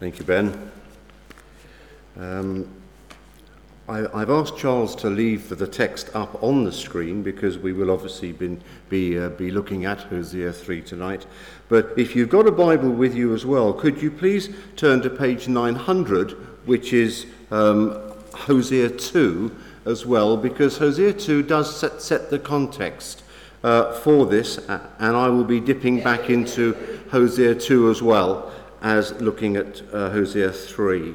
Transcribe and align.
Thank 0.00 0.18
you, 0.18 0.24
Ben. 0.24 0.72
Um, 2.18 2.68
I, 3.88 3.98
have 4.18 4.30
asked 4.30 4.56
Charles 4.56 4.96
to 4.96 5.08
leave 5.08 5.48
the 5.48 5.68
text 5.68 6.10
up 6.14 6.42
on 6.42 6.64
the 6.64 6.72
screen 6.72 7.22
because 7.22 7.58
we 7.58 7.72
will 7.72 7.92
obviously 7.92 8.32
be, 8.32 8.58
be, 8.88 9.16
uh, 9.16 9.28
be 9.28 9.52
looking 9.52 9.84
at 9.84 10.00
Hosea 10.00 10.52
3 10.52 10.82
tonight. 10.82 11.26
But 11.68 11.92
if 11.96 12.16
you've 12.16 12.28
got 12.28 12.48
a 12.48 12.52
Bible 12.52 12.90
with 12.90 13.14
you 13.14 13.34
as 13.34 13.46
well, 13.46 13.72
could 13.72 14.02
you 14.02 14.10
please 14.10 14.48
turn 14.74 15.00
to 15.02 15.10
page 15.10 15.46
900, 15.46 16.32
which 16.66 16.92
is 16.92 17.26
um, 17.52 17.96
Hosea 18.34 18.90
2 18.90 19.56
as 19.86 20.04
well, 20.04 20.36
because 20.36 20.76
Hosea 20.76 21.12
2 21.12 21.44
does 21.44 21.78
set, 21.78 22.02
set 22.02 22.30
the 22.30 22.38
context 22.40 23.22
uh, 23.62 23.92
for 23.92 24.26
this, 24.26 24.58
and 24.58 25.16
I 25.16 25.28
will 25.28 25.44
be 25.44 25.60
dipping 25.60 26.02
back 26.02 26.30
into 26.30 26.76
Hosea 27.12 27.54
2 27.54 27.90
as 27.90 28.02
well 28.02 28.52
as 28.84 29.18
looking 29.18 29.56
at 29.56 29.82
uh, 29.94 30.10
Hosea 30.10 30.52
3. 30.52 31.14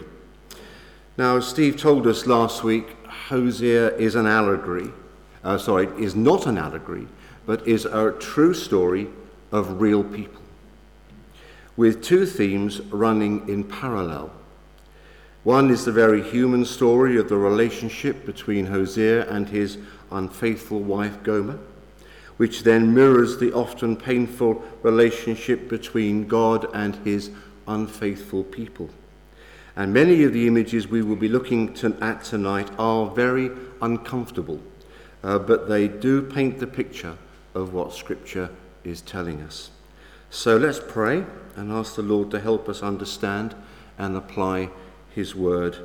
Now, 1.18 1.40
Steve 1.40 1.78
told 1.78 2.08
us 2.08 2.26
last 2.26 2.64
week 2.64 2.98
Hosea 3.06 3.96
is 3.96 4.16
an 4.16 4.26
allegory, 4.26 4.92
uh, 5.44 5.60
sorry, 5.60 5.88
is 6.04 6.16
not 6.16 6.48
an 6.48 6.58
allegory, 6.58 7.08
but 7.46 7.66
is 7.68 7.86
a 7.86 8.12
true 8.20 8.56
story 8.56 9.08
of 9.52 9.80
real 9.80 10.04
people, 10.04 10.42
with 11.78 12.04
two 12.04 12.26
themes 12.26 12.82
running 12.86 13.48
in 13.48 13.64
parallel. 13.64 14.32
One 15.44 15.70
is 15.70 15.86
the 15.86 15.92
very 15.92 16.24
human 16.24 16.66
story 16.66 17.18
of 17.18 17.30
the 17.30 17.38
relationship 17.38 18.26
between 18.26 18.66
Hosea 18.66 19.30
and 19.30 19.48
his 19.48 19.78
unfaithful 20.12 20.80
wife 20.80 21.22
Gomer, 21.22 21.60
which 22.38 22.64
then 22.64 22.96
mirrors 22.96 23.38
the 23.38 23.54
often 23.54 23.96
painful 23.96 24.64
relationship 24.82 25.70
between 25.70 26.28
God 26.28 26.66
and 26.74 26.96
his 27.06 27.30
unfaithful 27.70 28.44
people. 28.44 28.90
And 29.76 29.94
many 29.94 30.24
of 30.24 30.34
the 30.34 30.46
images 30.46 30.90
we 30.90 31.02
will 31.02 31.16
be 31.16 31.30
looking 31.30 31.74
to, 31.76 31.96
at 32.02 32.24
tonight 32.24 32.70
are 32.78 33.10
very 33.10 33.52
uncomfortable, 33.82 34.60
uh, 35.24 35.40
but 35.40 35.70
they 35.70 35.88
do 35.88 36.22
paint 36.22 36.60
the 36.60 36.68
picture 36.68 37.18
of 37.56 37.74
what 37.74 37.94
Scripture 37.94 38.50
is 38.84 39.02
telling 39.02 39.42
us. 39.42 39.70
So 40.30 40.58
let's 40.58 40.82
pray 40.86 41.24
and 41.56 41.72
ask 41.72 41.96
the 41.96 42.02
Lord 42.02 42.30
to 42.32 42.40
help 42.40 42.68
us 42.68 42.84
understand 42.84 43.56
and 43.98 44.18
apply 44.18 44.70
His 45.16 45.34
word 45.34 45.78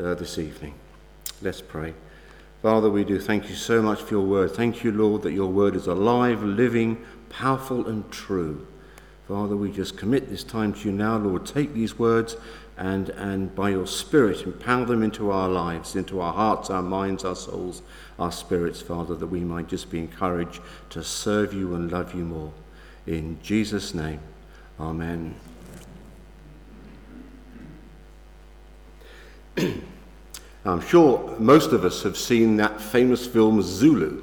uh, 0.00 0.14
this 0.14 0.38
evening. 0.38 0.74
Let's 1.42 1.60
pray. 1.60 1.94
Father, 2.62 2.90
we 2.90 3.04
do 3.04 3.20
thank 3.20 3.48
you 3.48 3.54
so 3.54 3.82
much 3.82 4.00
for 4.00 4.14
your 4.14 4.24
word. 4.24 4.52
Thank 4.52 4.82
you, 4.82 4.92
Lord, 4.92 5.22
that 5.22 5.32
your 5.32 5.50
word 5.50 5.76
is 5.76 5.86
alive, 5.86 6.42
living, 6.42 7.04
powerful, 7.28 7.86
and 7.86 8.10
true. 8.10 8.66
Father, 9.28 9.56
we 9.56 9.72
just 9.72 9.96
commit 9.96 10.28
this 10.28 10.44
time 10.44 10.72
to 10.72 10.88
you 10.88 10.92
now, 10.92 11.16
Lord. 11.16 11.44
Take 11.44 11.74
these 11.74 11.98
words 11.98 12.36
and, 12.76 13.08
and 13.10 13.52
by 13.56 13.70
your 13.70 13.86
Spirit 13.86 14.42
empower 14.42 14.84
them 14.84 15.02
into 15.02 15.32
our 15.32 15.48
lives, 15.48 15.96
into 15.96 16.20
our 16.20 16.32
hearts, 16.32 16.70
our 16.70 16.82
minds, 16.82 17.24
our 17.24 17.34
souls, 17.34 17.82
our 18.20 18.30
spirits, 18.30 18.80
Father, 18.80 19.16
that 19.16 19.26
we 19.26 19.40
might 19.40 19.66
just 19.66 19.90
be 19.90 19.98
encouraged 19.98 20.60
to 20.90 21.02
serve 21.02 21.52
you 21.52 21.74
and 21.74 21.90
love 21.90 22.14
you 22.14 22.24
more. 22.24 22.52
In 23.06 23.38
Jesus' 23.42 23.94
name, 23.94 24.20
Amen. 24.78 25.34
I'm 30.66 30.80
sure 30.82 31.34
most 31.38 31.72
of 31.72 31.84
us 31.84 32.02
have 32.02 32.16
seen 32.16 32.56
that 32.58 32.80
famous 32.80 33.26
film 33.26 33.62
Zulu, 33.62 34.22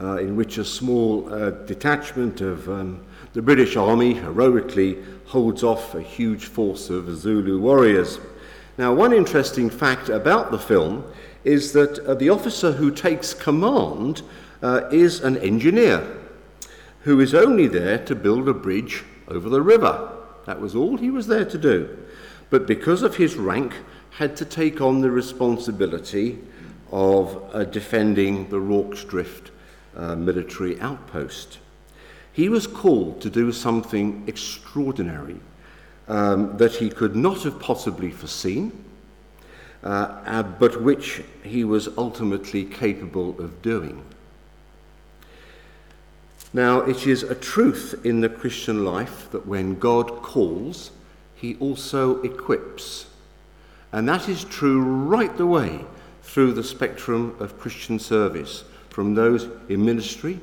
uh, 0.00 0.18
in 0.18 0.36
which 0.36 0.56
a 0.58 0.64
small 0.64 1.32
uh, 1.32 1.50
detachment 1.50 2.40
of 2.40 2.68
um, 2.68 3.04
the 3.32 3.42
British 3.42 3.76
Army 3.76 4.14
heroically 4.14 4.98
holds 5.26 5.62
off 5.62 5.94
a 5.94 6.02
huge 6.02 6.46
force 6.46 6.90
of 6.90 7.16
Zulu 7.16 7.58
warriors. 7.58 8.20
Now, 8.76 8.92
one 8.92 9.12
interesting 9.12 9.70
fact 9.70 10.08
about 10.08 10.50
the 10.50 10.58
film 10.58 11.04
is 11.44 11.72
that 11.72 11.98
uh, 12.00 12.14
the 12.14 12.28
officer 12.28 12.72
who 12.72 12.90
takes 12.90 13.34
command 13.34 14.22
uh, 14.62 14.88
is 14.90 15.20
an 15.20 15.38
engineer 15.38 16.06
who 17.02 17.20
is 17.20 17.34
only 17.34 17.66
there 17.66 17.98
to 18.04 18.14
build 18.14 18.48
a 18.48 18.54
bridge 18.54 19.02
over 19.28 19.48
the 19.48 19.62
river. 19.62 20.12
That 20.46 20.60
was 20.60 20.74
all 20.74 20.96
he 20.96 21.10
was 21.10 21.26
there 21.26 21.44
to 21.44 21.58
do. 21.58 21.98
But 22.50 22.66
because 22.66 23.02
of 23.02 23.16
his 23.16 23.36
rank, 23.36 23.74
had 24.10 24.36
to 24.36 24.44
take 24.44 24.80
on 24.80 25.00
the 25.00 25.10
responsibility 25.10 26.38
of 26.90 27.50
uh, 27.54 27.64
defending 27.64 28.50
the 28.50 28.60
Rorke's 28.60 29.04
Drift 29.04 29.50
uh, 29.96 30.14
military 30.14 30.78
outpost. 30.80 31.58
He 32.32 32.48
was 32.48 32.66
called 32.66 33.20
to 33.22 33.30
do 33.30 33.52
something 33.52 34.24
extraordinary 34.26 35.40
um, 36.08 36.56
that 36.56 36.72
he 36.72 36.88
could 36.88 37.14
not 37.14 37.42
have 37.42 37.60
possibly 37.60 38.10
foreseen, 38.10 38.72
uh, 39.84 39.86
uh, 40.24 40.42
but 40.42 40.82
which 40.82 41.22
he 41.42 41.64
was 41.64 41.88
ultimately 41.98 42.64
capable 42.64 43.38
of 43.40 43.60
doing. 43.62 44.02
Now, 46.54 46.80
it 46.80 47.06
is 47.06 47.22
a 47.22 47.34
truth 47.34 48.00
in 48.04 48.20
the 48.20 48.28
Christian 48.28 48.84
life 48.84 49.30
that 49.32 49.46
when 49.46 49.78
God 49.78 50.22
calls, 50.22 50.90
he 51.34 51.56
also 51.56 52.20
equips. 52.22 53.06
And 53.90 54.08
that 54.08 54.28
is 54.28 54.44
true 54.44 54.82
right 54.82 55.34
the 55.36 55.46
way 55.46 55.84
through 56.22 56.52
the 56.52 56.64
spectrum 56.64 57.36
of 57.40 57.58
Christian 57.58 57.98
service, 57.98 58.64
from 58.90 59.14
those 59.14 59.48
in 59.68 59.84
ministry 59.84 60.40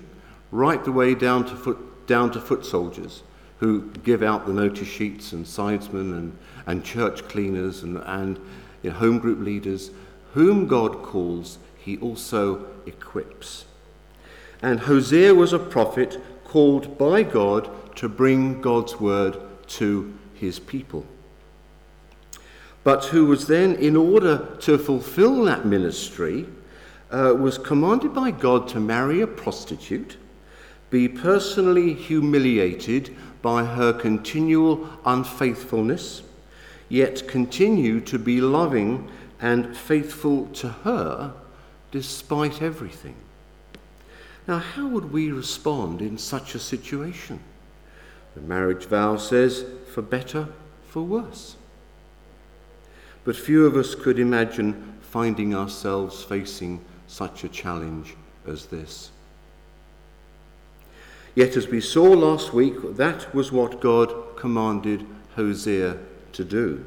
right 0.51 0.83
the 0.83 0.91
way 0.91 1.15
down 1.15 1.45
to 1.45 1.55
foot, 1.55 2.07
down 2.07 2.31
to 2.31 2.41
foot 2.41 2.65
soldiers 2.65 3.23
who 3.59 3.89
give 4.03 4.23
out 4.23 4.45
the 4.45 4.53
notice 4.53 4.87
sheets 4.87 5.33
and 5.33 5.45
sidesmen 5.45 6.13
and, 6.13 6.37
and 6.65 6.83
church 6.83 7.27
cleaners 7.27 7.83
and, 7.83 7.97
and 8.05 8.37
you 8.81 8.89
know, 8.89 8.95
home 8.95 9.19
group 9.19 9.39
leaders. 9.39 9.91
Whom 10.33 10.67
God 10.67 11.03
calls, 11.03 11.57
he 11.77 11.97
also 11.97 12.67
equips. 12.85 13.65
And 14.61 14.81
Hosea 14.81 15.33
was 15.35 15.53
a 15.53 15.59
prophet 15.59 16.21
called 16.45 16.97
by 16.97 17.23
God 17.23 17.69
to 17.97 18.07
bring 18.07 18.61
God's 18.61 18.99
word 18.99 19.37
to 19.67 20.13
his 20.33 20.59
people. 20.59 21.05
But 22.83 23.05
who 23.05 23.25
was 23.25 23.47
then, 23.47 23.75
in 23.75 23.95
order 23.95 24.55
to 24.61 24.77
fulfill 24.77 25.43
that 25.43 25.65
ministry, 25.65 26.47
uh, 27.11 27.33
was 27.37 27.57
commanded 27.57 28.13
by 28.13 28.31
God 28.31 28.67
to 28.69 28.79
marry 28.79 29.21
a 29.21 29.27
prostitute 29.27 30.17
be 30.89 31.07
personally 31.07 31.93
humiliated 31.93 33.15
by 33.41 33.63
her 33.63 33.93
continual 33.93 34.89
unfaithfulness, 35.05 36.23
yet 36.89 37.27
continue 37.27 38.01
to 38.01 38.17
be 38.17 38.41
loving 38.41 39.09
and 39.41 39.75
faithful 39.75 40.47
to 40.47 40.67
her 40.67 41.33
despite 41.91 42.61
everything. 42.61 43.15
Now, 44.47 44.59
how 44.59 44.87
would 44.87 45.11
we 45.11 45.31
respond 45.31 46.01
in 46.01 46.17
such 46.17 46.55
a 46.55 46.59
situation? 46.59 47.39
The 48.35 48.41
marriage 48.41 48.85
vow 48.85 49.17
says, 49.17 49.65
for 49.93 50.01
better, 50.01 50.47
for 50.87 51.03
worse. 51.03 51.55
But 53.23 53.35
few 53.35 53.65
of 53.65 53.75
us 53.75 53.95
could 53.95 54.17
imagine 54.17 54.97
finding 55.01 55.53
ourselves 55.55 56.23
facing 56.23 56.83
such 57.07 57.43
a 57.43 57.49
challenge 57.49 58.15
as 58.47 58.65
this. 58.67 59.11
Yet, 61.35 61.55
as 61.55 61.67
we 61.67 61.81
saw 61.81 62.03
last 62.03 62.53
week, 62.53 62.95
that 62.97 63.33
was 63.33 63.51
what 63.51 63.81
God 63.81 64.13
commanded 64.35 65.05
Hosea 65.35 65.97
to 66.33 66.43
do. 66.43 66.85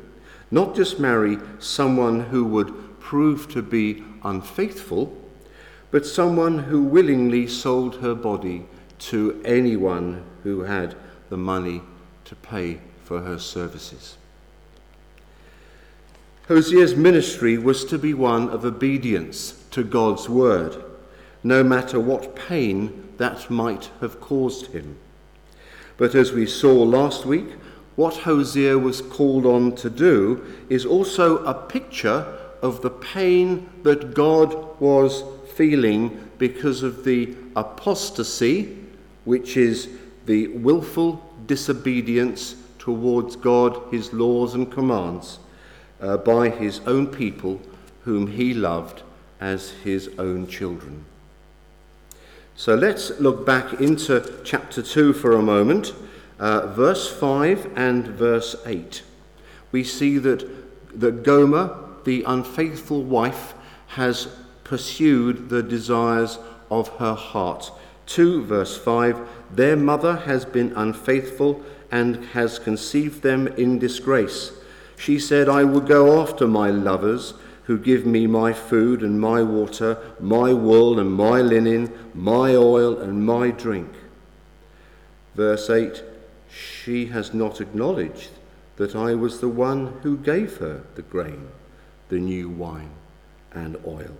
Not 0.51 0.75
just 0.75 0.99
marry 0.99 1.39
someone 1.59 2.21
who 2.21 2.45
would 2.45 3.01
prove 3.01 3.49
to 3.53 3.63
be 3.63 4.05
unfaithful, 4.25 5.17
but 5.91 6.07
someone 6.07 6.59
who 6.59 6.83
willingly 6.83 7.47
sold 7.47 7.97
her 7.97 8.15
body 8.15 8.67
to 8.99 9.41
anyone 9.45 10.25
who 10.43 10.63
had 10.63 10.95
the 11.29 11.37
money 11.37 11.83
to 12.25 12.35
pay 12.37 12.81
for 13.05 13.21
her 13.23 13.39
services. 13.39 14.17
Hosea's 16.49 16.95
ministry 16.95 17.57
was 17.57 17.85
to 17.85 17.99
be 17.99 18.15
one 18.15 18.49
of 18.51 18.65
obedience 18.65 19.65
to 19.71 19.85
God's 19.85 20.29
word, 20.29 20.83
no 21.43 21.63
matter 21.63 21.99
what 22.01 22.37
pain 22.37 23.12
that 23.19 23.51
might 23.51 23.91
have 24.01 24.21
caused 24.21 24.67
him. 24.67 24.97
But 25.97 26.15
as 26.15 26.33
we 26.33 26.47
saw 26.47 26.83
last 26.83 27.27
week, 27.27 27.53
what 27.97 28.17
Hosea 28.19 28.79
was 28.79 29.03
called 29.03 29.45
on 29.45 29.75
to 29.77 29.91
do 29.91 30.45
is 30.69 30.87
also 30.87 31.45
a 31.45 31.55
picture 31.55 32.39
of 32.63 32.81
the 32.81 32.91
pain 32.91 33.69
that 33.83 34.15
God 34.15 34.81
was 34.81 35.25
feeling 35.55 36.29
because 36.39 36.83
of 36.83 37.05
the 37.05 37.35
apostasy, 37.55 38.79
which 39.25 39.57
is 39.57 39.89
the 40.27 40.49
willful 40.49 41.23
disobedience 41.47 42.57
towards 42.79 43.37
God, 43.37 43.81
his 43.91 44.13
laws 44.13 44.55
and 44.55 44.71
commands, 44.71 45.39
uh, 46.01 46.17
by 46.17 46.49
his 46.49 46.81
own 46.87 47.07
people 47.07 47.61
whom 48.05 48.27
he 48.27 48.55
loved 48.55 49.03
as 49.41 49.71
his 49.85 50.11
own 50.19 50.47
children. 50.47 51.05
So 52.55 52.75
let's 52.75 53.19
look 53.19 53.47
back 53.47 53.81
into 53.81 54.41
chapter 54.45 54.83
2 54.83 55.15
for 55.15 55.33
a 55.33 55.43
moment, 55.43 55.95
uh, 56.39 56.67
verse 56.67 57.09
5 57.09 57.77
and 57.77 58.07
verse 58.07 58.57
8, 58.67 59.03
we 59.73 59.83
see 59.83 60.19
that, 60.19 60.45
that 61.01 61.23
Gomer, 61.23 61.75
the 62.05 62.25
unfaithful 62.25 63.03
wife, 63.03 63.55
has 63.89 64.29
pursued 64.65 65.49
the 65.49 65.63
desires 65.63 66.39
of 66.71 66.89
her 66.99 67.15
heart. 67.15 67.71
2 68.07 68.45
verse 68.45 68.77
5 68.77 69.29
Their 69.51 69.77
mother 69.77 70.17
has 70.17 70.45
been 70.45 70.73
unfaithful 70.77 71.63
and 71.91 72.25
has 72.27 72.59
conceived 72.59 73.23
them 73.23 73.47
in 73.49 73.79
disgrace. 73.79 74.53
She 74.97 75.19
said, 75.19 75.49
I 75.49 75.65
will 75.65 75.81
go 75.81 76.21
after 76.21 76.47
my 76.47 76.71
lovers 76.71 77.35
who 77.65 77.79
give 77.79 78.05
me 78.05 78.27
my 78.27 78.53
food 78.53 79.03
and 79.03 79.21
my 79.21 79.43
water, 79.43 79.97
my 80.21 80.53
wool 80.53 80.99
and 80.99 81.13
my 81.13 81.41
linen, 81.41 81.93
my 82.15 82.55
oil 82.55 82.99
and 82.99 83.25
my 83.25 83.51
drink. 83.51 83.91
Verse 85.35 85.71
8 85.71 86.03
She 86.51 87.07
has 87.07 87.33
not 87.33 87.61
acknowledged 87.61 88.31
that 88.77 88.97
I 88.97 89.15
was 89.15 89.41
the 89.41 89.49
one 89.49 89.99
who 90.03 90.17
gave 90.17 90.57
her 90.57 90.83
the 90.97 91.03
grain, 91.03 91.49
the 92.09 92.19
new 92.19 92.49
wine, 92.49 92.91
and 93.53 93.77
oil, 93.87 94.17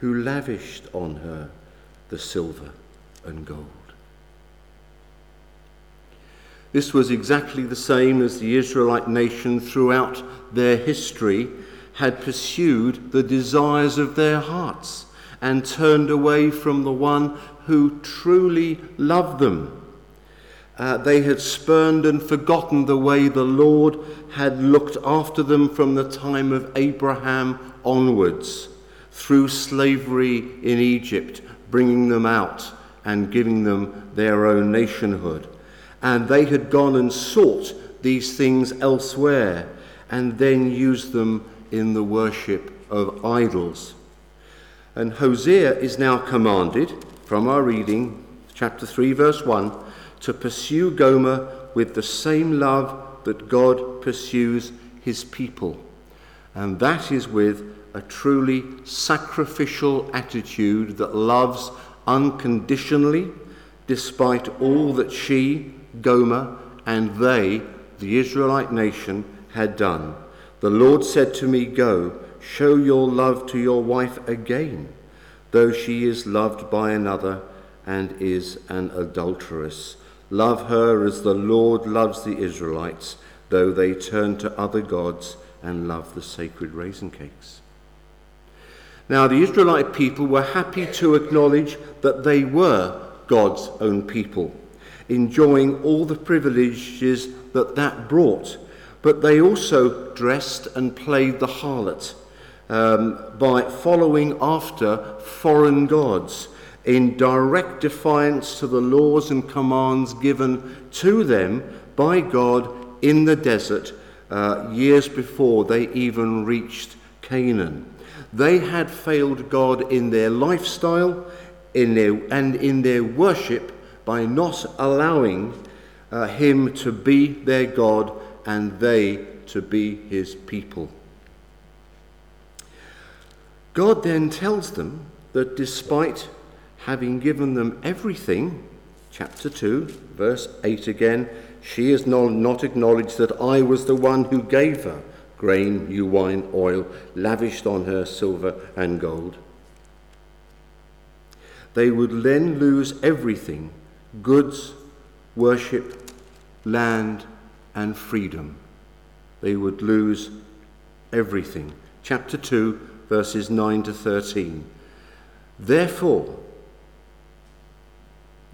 who 0.00 0.22
lavished 0.22 0.84
on 0.92 1.16
her 1.16 1.50
the 2.08 2.18
silver 2.18 2.72
and 3.24 3.46
gold. 3.46 3.66
This 6.72 6.94
was 6.94 7.10
exactly 7.10 7.64
the 7.64 7.76
same 7.76 8.22
as 8.22 8.40
the 8.40 8.56
Israelite 8.56 9.06
nation 9.06 9.60
throughout 9.60 10.22
their 10.54 10.76
history 10.76 11.48
had 11.94 12.20
pursued 12.20 13.12
the 13.12 13.22
desires 13.22 13.98
of 13.98 14.16
their 14.16 14.40
hearts 14.40 15.06
and 15.40 15.64
turned 15.64 16.10
away 16.10 16.50
from 16.50 16.84
the 16.84 16.92
one 16.92 17.36
who 17.66 18.00
truly 18.00 18.80
loved 18.96 19.38
them. 19.38 19.78
Uh, 20.78 20.96
they 20.96 21.20
had 21.22 21.40
spurned 21.40 22.06
and 22.06 22.22
forgotten 22.22 22.86
the 22.86 22.96
way 22.96 23.28
the 23.28 23.44
Lord 23.44 23.98
had 24.32 24.62
looked 24.62 24.96
after 25.04 25.42
them 25.42 25.68
from 25.68 25.94
the 25.94 26.10
time 26.10 26.50
of 26.52 26.72
Abraham 26.76 27.74
onwards, 27.84 28.68
through 29.10 29.48
slavery 29.48 30.38
in 30.62 30.78
Egypt, 30.78 31.42
bringing 31.70 32.08
them 32.08 32.24
out 32.24 32.72
and 33.04 33.30
giving 33.30 33.64
them 33.64 34.10
their 34.14 34.46
own 34.46 34.72
nationhood. 34.72 35.46
And 36.00 36.26
they 36.26 36.46
had 36.46 36.70
gone 36.70 36.96
and 36.96 37.12
sought 37.12 37.74
these 38.02 38.36
things 38.36 38.72
elsewhere 38.80 39.68
and 40.10 40.38
then 40.38 40.70
used 40.70 41.12
them 41.12 41.48
in 41.72 41.94
the 41.94 42.04
worship 42.04 42.70
of 42.90 43.24
idols. 43.24 43.94
And 44.94 45.14
Hosea 45.14 45.78
is 45.78 45.98
now 45.98 46.18
commanded, 46.18 46.92
from 47.24 47.48
our 47.48 47.62
reading, 47.62 48.24
chapter 48.54 48.86
3, 48.86 49.14
verse 49.14 49.44
1, 49.44 49.72
to 50.20 50.34
pursue 50.34 50.90
Gomer 50.90 51.48
with 51.74 51.94
the 51.94 52.02
same 52.02 52.60
love 52.60 53.24
that 53.24 53.48
God 53.48 54.02
pursues 54.02 54.70
his 55.00 55.24
people. 55.24 55.82
And 56.54 56.78
that 56.80 57.10
is 57.10 57.26
with 57.26 57.74
a 57.94 58.02
truly 58.02 58.64
sacrificial 58.84 60.10
attitude 60.14 60.98
that 60.98 61.14
loves 61.14 61.70
unconditionally, 62.06 63.30
despite 63.86 64.48
all 64.60 64.92
that 64.94 65.10
she, 65.10 65.72
Gomer, 66.02 66.58
and 66.84 67.16
they, 67.16 67.62
the 67.98 68.18
Israelite 68.18 68.72
nation, 68.72 69.24
had 69.52 69.76
done. 69.76 70.14
The 70.62 70.70
Lord 70.70 71.04
said 71.04 71.34
to 71.34 71.48
me, 71.48 71.66
Go, 71.66 72.20
show 72.40 72.76
your 72.76 73.08
love 73.08 73.48
to 73.50 73.58
your 73.58 73.82
wife 73.82 74.28
again, 74.28 74.92
though 75.50 75.72
she 75.72 76.04
is 76.04 76.24
loved 76.24 76.70
by 76.70 76.92
another 76.92 77.42
and 77.84 78.12
is 78.22 78.60
an 78.68 78.92
adulteress. 78.94 79.96
Love 80.30 80.68
her 80.68 81.04
as 81.04 81.22
the 81.22 81.34
Lord 81.34 81.84
loves 81.84 82.22
the 82.22 82.38
Israelites, 82.38 83.16
though 83.48 83.72
they 83.72 83.92
turn 83.92 84.38
to 84.38 84.56
other 84.56 84.82
gods 84.82 85.36
and 85.64 85.88
love 85.88 86.14
the 86.14 86.22
sacred 86.22 86.74
raisin 86.74 87.10
cakes. 87.10 87.60
Now, 89.08 89.26
the 89.26 89.42
Israelite 89.42 89.92
people 89.92 90.26
were 90.26 90.44
happy 90.44 90.86
to 90.86 91.16
acknowledge 91.16 91.76
that 92.02 92.22
they 92.22 92.44
were 92.44 93.04
God's 93.26 93.68
own 93.80 94.02
people, 94.04 94.54
enjoying 95.08 95.82
all 95.82 96.04
the 96.04 96.14
privileges 96.14 97.26
that 97.52 97.74
that 97.74 98.08
brought 98.08 98.58
but 99.02 99.20
they 99.20 99.40
also 99.40 100.14
dressed 100.14 100.66
and 100.74 100.96
played 100.96 101.40
the 101.40 101.46
harlot 101.46 102.14
um, 102.68 103.18
by 103.38 103.62
following 103.62 104.38
after 104.40 105.18
foreign 105.20 105.86
gods 105.86 106.48
in 106.84 107.16
direct 107.16 107.80
defiance 107.80 108.58
to 108.58 108.66
the 108.66 108.80
laws 108.80 109.30
and 109.30 109.48
commands 109.48 110.14
given 110.14 110.88
to 110.90 111.22
them 111.24 111.62
by 111.96 112.20
God 112.20 112.68
in 113.02 113.24
the 113.24 113.36
desert 113.36 113.92
uh, 114.30 114.68
years 114.72 115.08
before 115.08 115.64
they 115.64 115.88
even 115.88 116.44
reached 116.44 116.96
Canaan. 117.20 117.86
They 118.32 118.58
had 118.58 118.90
failed 118.90 119.50
God 119.50 119.92
in 119.92 120.10
their 120.10 120.30
lifestyle 120.30 121.30
in 121.74 121.94
their, 121.94 122.14
and 122.32 122.56
in 122.56 122.82
their 122.82 123.04
worship 123.04 123.72
by 124.04 124.24
not 124.24 124.64
allowing 124.78 125.52
uh, 126.10 126.26
Him 126.26 126.72
to 126.74 126.92
be 126.92 127.28
their 127.28 127.66
God 127.66 128.12
and 128.46 128.78
they 128.80 129.26
to 129.46 129.62
be 129.62 129.96
his 130.08 130.34
people. 130.34 130.88
God 133.74 134.02
then 134.02 134.30
tells 134.30 134.72
them 134.72 135.06
that 135.32 135.56
despite 135.56 136.28
having 136.84 137.20
given 137.20 137.54
them 137.54 137.80
everything, 137.82 138.68
chapter 139.10 139.48
2, 139.48 139.84
verse 140.14 140.48
8 140.64 140.88
again, 140.88 141.28
she 141.62 141.90
has 141.92 142.06
not 142.06 142.64
acknowledged 142.64 143.18
that 143.18 143.32
I 143.40 143.62
was 143.62 143.86
the 143.86 143.94
one 143.94 144.24
who 144.24 144.42
gave 144.42 144.84
her 144.84 145.02
grain, 145.38 145.88
new 145.88 146.06
wine, 146.06 146.48
oil, 146.54 146.86
lavished 147.16 147.66
on 147.66 147.84
her 147.84 148.04
silver 148.04 148.54
and 148.76 149.00
gold. 149.00 149.36
They 151.74 151.90
would 151.90 152.22
then 152.22 152.58
lose 152.58 153.02
everything 153.02 153.72
goods, 154.22 154.72
worship, 155.34 156.12
land, 156.64 157.24
and 157.74 157.96
freedom. 157.96 158.56
They 159.40 159.56
would 159.56 159.82
lose 159.82 160.30
everything. 161.12 161.72
Chapter 162.02 162.36
2, 162.36 162.88
verses 163.08 163.50
9 163.50 163.82
to 163.84 163.92
13. 163.92 164.64
Therefore, 165.58 166.38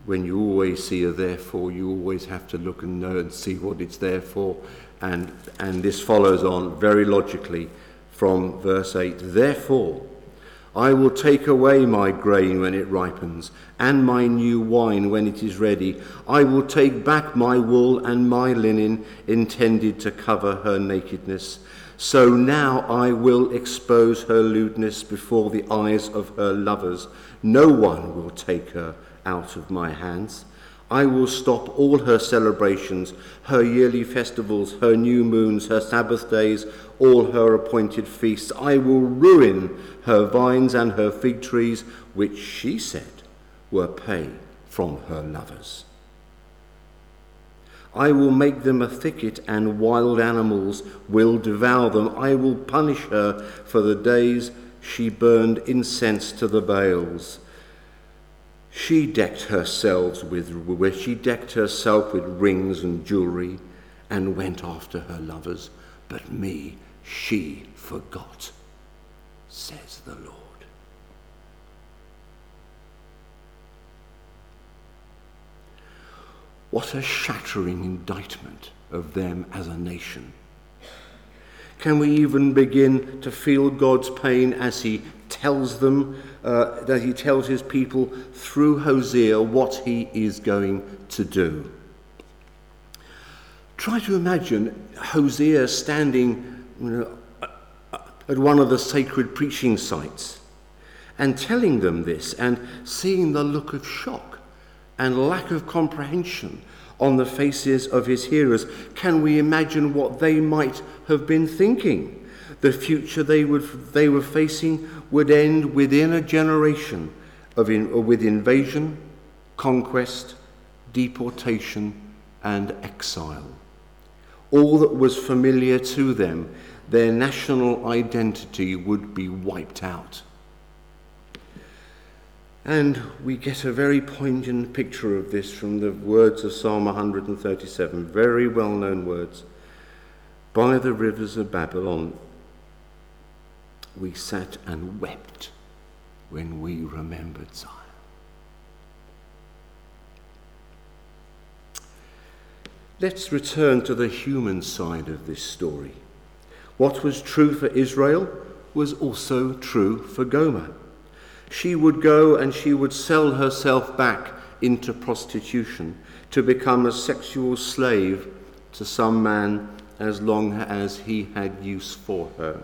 when 0.07 0.25
you 0.25 0.41
always 0.41 0.87
see 0.87 1.05
a 1.05 1.13
therefore, 1.13 1.71
you 1.71 1.91
always 1.91 2.25
have 2.27 2.49
to 2.49 2.59
look 2.59 2.83
and 2.83 3.01
know 3.01 3.19
and 3.19 3.33
see 3.33 3.57
what 3.57 3.81
it's 3.81 3.99
there 3.99 4.23
for. 4.23 4.57
And, 5.01 5.33
and 5.61 5.83
this 5.83 6.01
follows 6.01 6.43
on 6.45 6.81
very 6.81 7.05
logically 7.05 7.69
from 8.11 8.59
verse 8.61 8.97
8. 8.97 9.17
Therefore, 9.19 10.01
I 10.79 10.93
will 10.93 11.11
take 11.11 11.49
away 11.49 11.85
my 11.87 12.13
grain 12.13 12.61
when 12.61 12.73
it 12.73 12.87
ripens, 12.87 13.51
and 13.81 14.07
my 14.07 14.29
new 14.29 14.61
wine 14.61 15.11
when 15.11 15.27
it 15.27 15.43
is 15.43 15.57
ready. 15.57 16.01
I 16.29 16.45
will 16.45 16.65
take 16.65 17.05
back 17.05 17.35
my 17.35 17.59
wool 17.59 18.07
and 18.07 18.31
my 18.31 18.53
linen 18.53 19.05
intended 19.27 19.99
to 20.01 20.13
cover 20.13 20.55
her 20.63 20.79
nakedness. 20.79 21.59
So 21.97 22.29
now 22.29 22.83
I 22.83 23.11
will 23.11 23.53
expose 23.53 24.23
her 24.23 24.41
lewdness 24.41 25.03
before 25.03 25.51
the 25.51 25.65
eyes 25.69 26.09
of 26.11 26.29
her 26.37 26.53
lovers. 26.53 27.09
No 27.43 27.67
one 27.69 28.15
will 28.15 28.31
take 28.31 28.71
her 28.71 28.95
out 29.27 29.57
of 29.57 29.73
my 29.73 29.91
hands. 29.91 30.45
I 30.91 31.05
will 31.05 31.27
stop 31.27 31.79
all 31.79 31.99
her 31.99 32.19
celebrations, 32.19 33.13
her 33.45 33.63
yearly 33.63 34.05
festivals, 34.05 34.75
her 34.81 34.97
new 34.97 35.23
moons, 35.23 35.67
her 35.67 35.81
Sabbath 35.81 36.31
days, 36.31 36.65
all 36.99 37.33
her 37.33 37.55
appointed 37.55 38.09
feasts. 38.09 38.51
I 38.59 38.79
will 38.79 39.03
ruin 39.03 39.77
her 40.05 40.25
vines 40.25 40.75
and 40.75 40.93
her 40.93 41.11
fig 41.11 41.43
trees, 41.43 41.83
which 42.15 42.39
she 42.39 42.79
said 42.79 43.23
were 43.71 43.89
pay 43.89 44.31
from 44.71 45.03
her 45.09 45.21
lovers. 45.21 45.85
I 47.95 48.13
will 48.13 48.31
make 48.31 48.63
them 48.63 48.81
a 48.81 48.89
thicket, 48.89 49.41
and 49.47 49.79
wild 49.79 50.21
animals 50.21 50.83
will 51.09 51.39
devour 51.39 51.91
them. 51.91 52.17
I 52.17 52.35
will 52.35 52.55
punish 52.55 53.01
her 53.09 53.41
for 53.67 53.83
the 53.83 53.95
days 53.95 54.53
she 54.81 55.11
burned 55.11 55.59
incense 55.67 56.33
to 56.33 56.47
the 56.47 56.63
Baals 56.63 57.41
she 58.79 59.07
decked 59.07 59.43
herself 59.43 60.23
with 60.23 60.95
she 60.95 61.13
decked 61.13 61.53
herself 61.53 62.13
with 62.13 62.23
rings 62.23 62.85
and 62.85 63.05
jewelry 63.05 63.59
and 64.09 64.37
went 64.37 64.63
after 64.63 65.01
her 65.01 65.19
lovers, 65.19 65.69
but 66.09 66.31
me 66.31 66.79
she 67.03 67.65
forgot, 67.75 68.53
says 69.49 70.01
the 70.07 70.15
Lord. 70.15 70.37
What 76.71 76.95
a 76.95 77.03
shattering 77.03 77.85
indictment 77.85 78.71
of 78.93 79.13
them 79.13 79.45
as 79.53 79.67
a 79.67 79.77
nation. 79.77 80.33
Can 81.79 81.99
we 81.99 82.11
even 82.11 82.53
begin 82.53 83.21
to 83.21 83.31
feel 83.31 83.71
God's 83.71 84.11
pain 84.11 84.53
as 84.53 84.83
he 84.83 85.03
tells 85.29 85.79
them, 85.79 86.21
uh, 86.45 86.85
that 86.85 87.03
he 87.03 87.13
tells 87.13 87.47
his 87.47 87.63
people 87.63 88.07
through 88.33 88.79
Hosea 88.81 89.41
what 89.41 89.75
he 89.85 90.09
is 90.13 90.41
going 90.41 90.83
to 91.11 91.25
do. 91.25 91.71
Try 93.77 94.01
to 94.01 94.17
imagine 94.17 94.89
Hosea 94.97 95.69
standing 95.69 96.65
you 96.81 96.91
know, 96.91 97.19
at 98.29 98.39
one 98.39 98.59
of 98.59 98.71
the 98.71 98.79
sacred 98.79 99.35
preaching 99.35 99.77
sites 99.77 100.41
and 101.19 101.39
telling 101.39 101.81
them 101.81 102.05
this 102.05 102.35
and 102.35 102.59
seeing 102.85 103.33
the 103.33 103.45
look 103.45 103.73
of 103.73 103.87
shock 103.87 104.39
and 104.99 105.29
lack 105.29 105.51
of 105.51 105.67
comprehension 105.67 106.61
on 107.01 107.17
the 107.17 107.27
faces 107.27 107.87
of 107.87 108.07
his 108.07 108.25
hearers. 108.27 108.67
Can 108.95 109.23
we 109.23 109.39
imagine 109.39 109.95
what 109.95 110.19
they 110.19 110.41
might 110.41 110.83
have 111.07 111.27
been 111.27 111.47
thinking? 111.47 112.27
The 112.61 112.73
future 112.73 113.23
they, 113.23 113.45
would, 113.45 113.93
they 113.93 114.09
were 114.09 114.23
facing 114.23 114.89
would 115.11 115.31
end 115.31 115.75
within 115.75 116.13
a 116.13 116.21
generation 116.21 117.13
of 117.57 117.71
in, 117.71 118.07
with 118.07 118.23
invasion, 118.23 118.99
conquest, 119.57 120.35
deportation, 120.93 121.95
and 122.43 122.73
exile. 122.83 123.47
All 124.51 124.79
that 124.79 124.95
was 124.95 125.17
familiar 125.17 125.79
to 125.79 126.15
them, 126.15 126.53
their 126.89 127.13
national 127.13 127.89
identity 127.89 128.75
would 128.75 129.15
be 129.15 129.29
wiped 129.29 129.83
out. 129.83 130.23
And 132.69 133.01
we 133.25 133.39
get 133.39 133.65
a 133.65 133.73
very 133.73 133.99
poignant 133.99 134.75
picture 134.75 135.17
of 135.17 135.31
this 135.31 135.51
from 135.51 135.81
the 135.81 135.91
words 135.91 136.45
of 136.45 136.53
Psalm 136.53 136.85
137, 136.85 138.05
very 138.05 138.47
well 138.47 138.73
known 138.73 139.07
words. 139.07 139.45
By 140.53 140.77
the 140.77 140.93
rivers 140.93 141.39
of 141.39 141.51
Babylon, 141.51 142.15
we 143.99 144.13
sat 144.13 144.59
and 144.67 145.01
wept 145.01 145.51
when 146.29 146.61
we 146.61 146.83
remembered 146.83 147.57
Zion. 147.57 147.73
Let's 153.01 153.33
return 153.33 153.81
to 153.85 153.95
the 153.95 154.09
human 154.09 154.61
side 154.61 155.09
of 155.09 155.27
this 155.27 155.43
story. 155.43 155.95
What 156.77 157.03
was 157.03 157.23
true 157.23 157.55
for 157.55 157.69
Israel 157.69 158.29
was 158.75 158.93
also 158.93 159.55
true 159.55 160.03
for 160.03 160.27
Gomer. 160.27 160.75
She 161.51 161.75
would 161.75 162.03
go 162.03 162.37
and 162.37 162.53
she 162.53 162.75
would 162.75 162.93
sell 162.93 163.33
herself 163.33 163.97
back 163.97 164.33
into 164.61 164.93
prostitution 164.93 165.99
to 166.31 166.43
become 166.43 166.87
a 166.87 166.93
sexual 166.93 167.57
slave 167.57 168.29
to 168.73 168.85
some 168.85 169.23
man 169.23 169.69
as 169.99 170.21
long 170.21 170.53
as 170.53 170.99
he 170.99 171.29
had 171.35 171.57
use 171.63 171.95
for 171.95 172.31
her. 172.37 172.63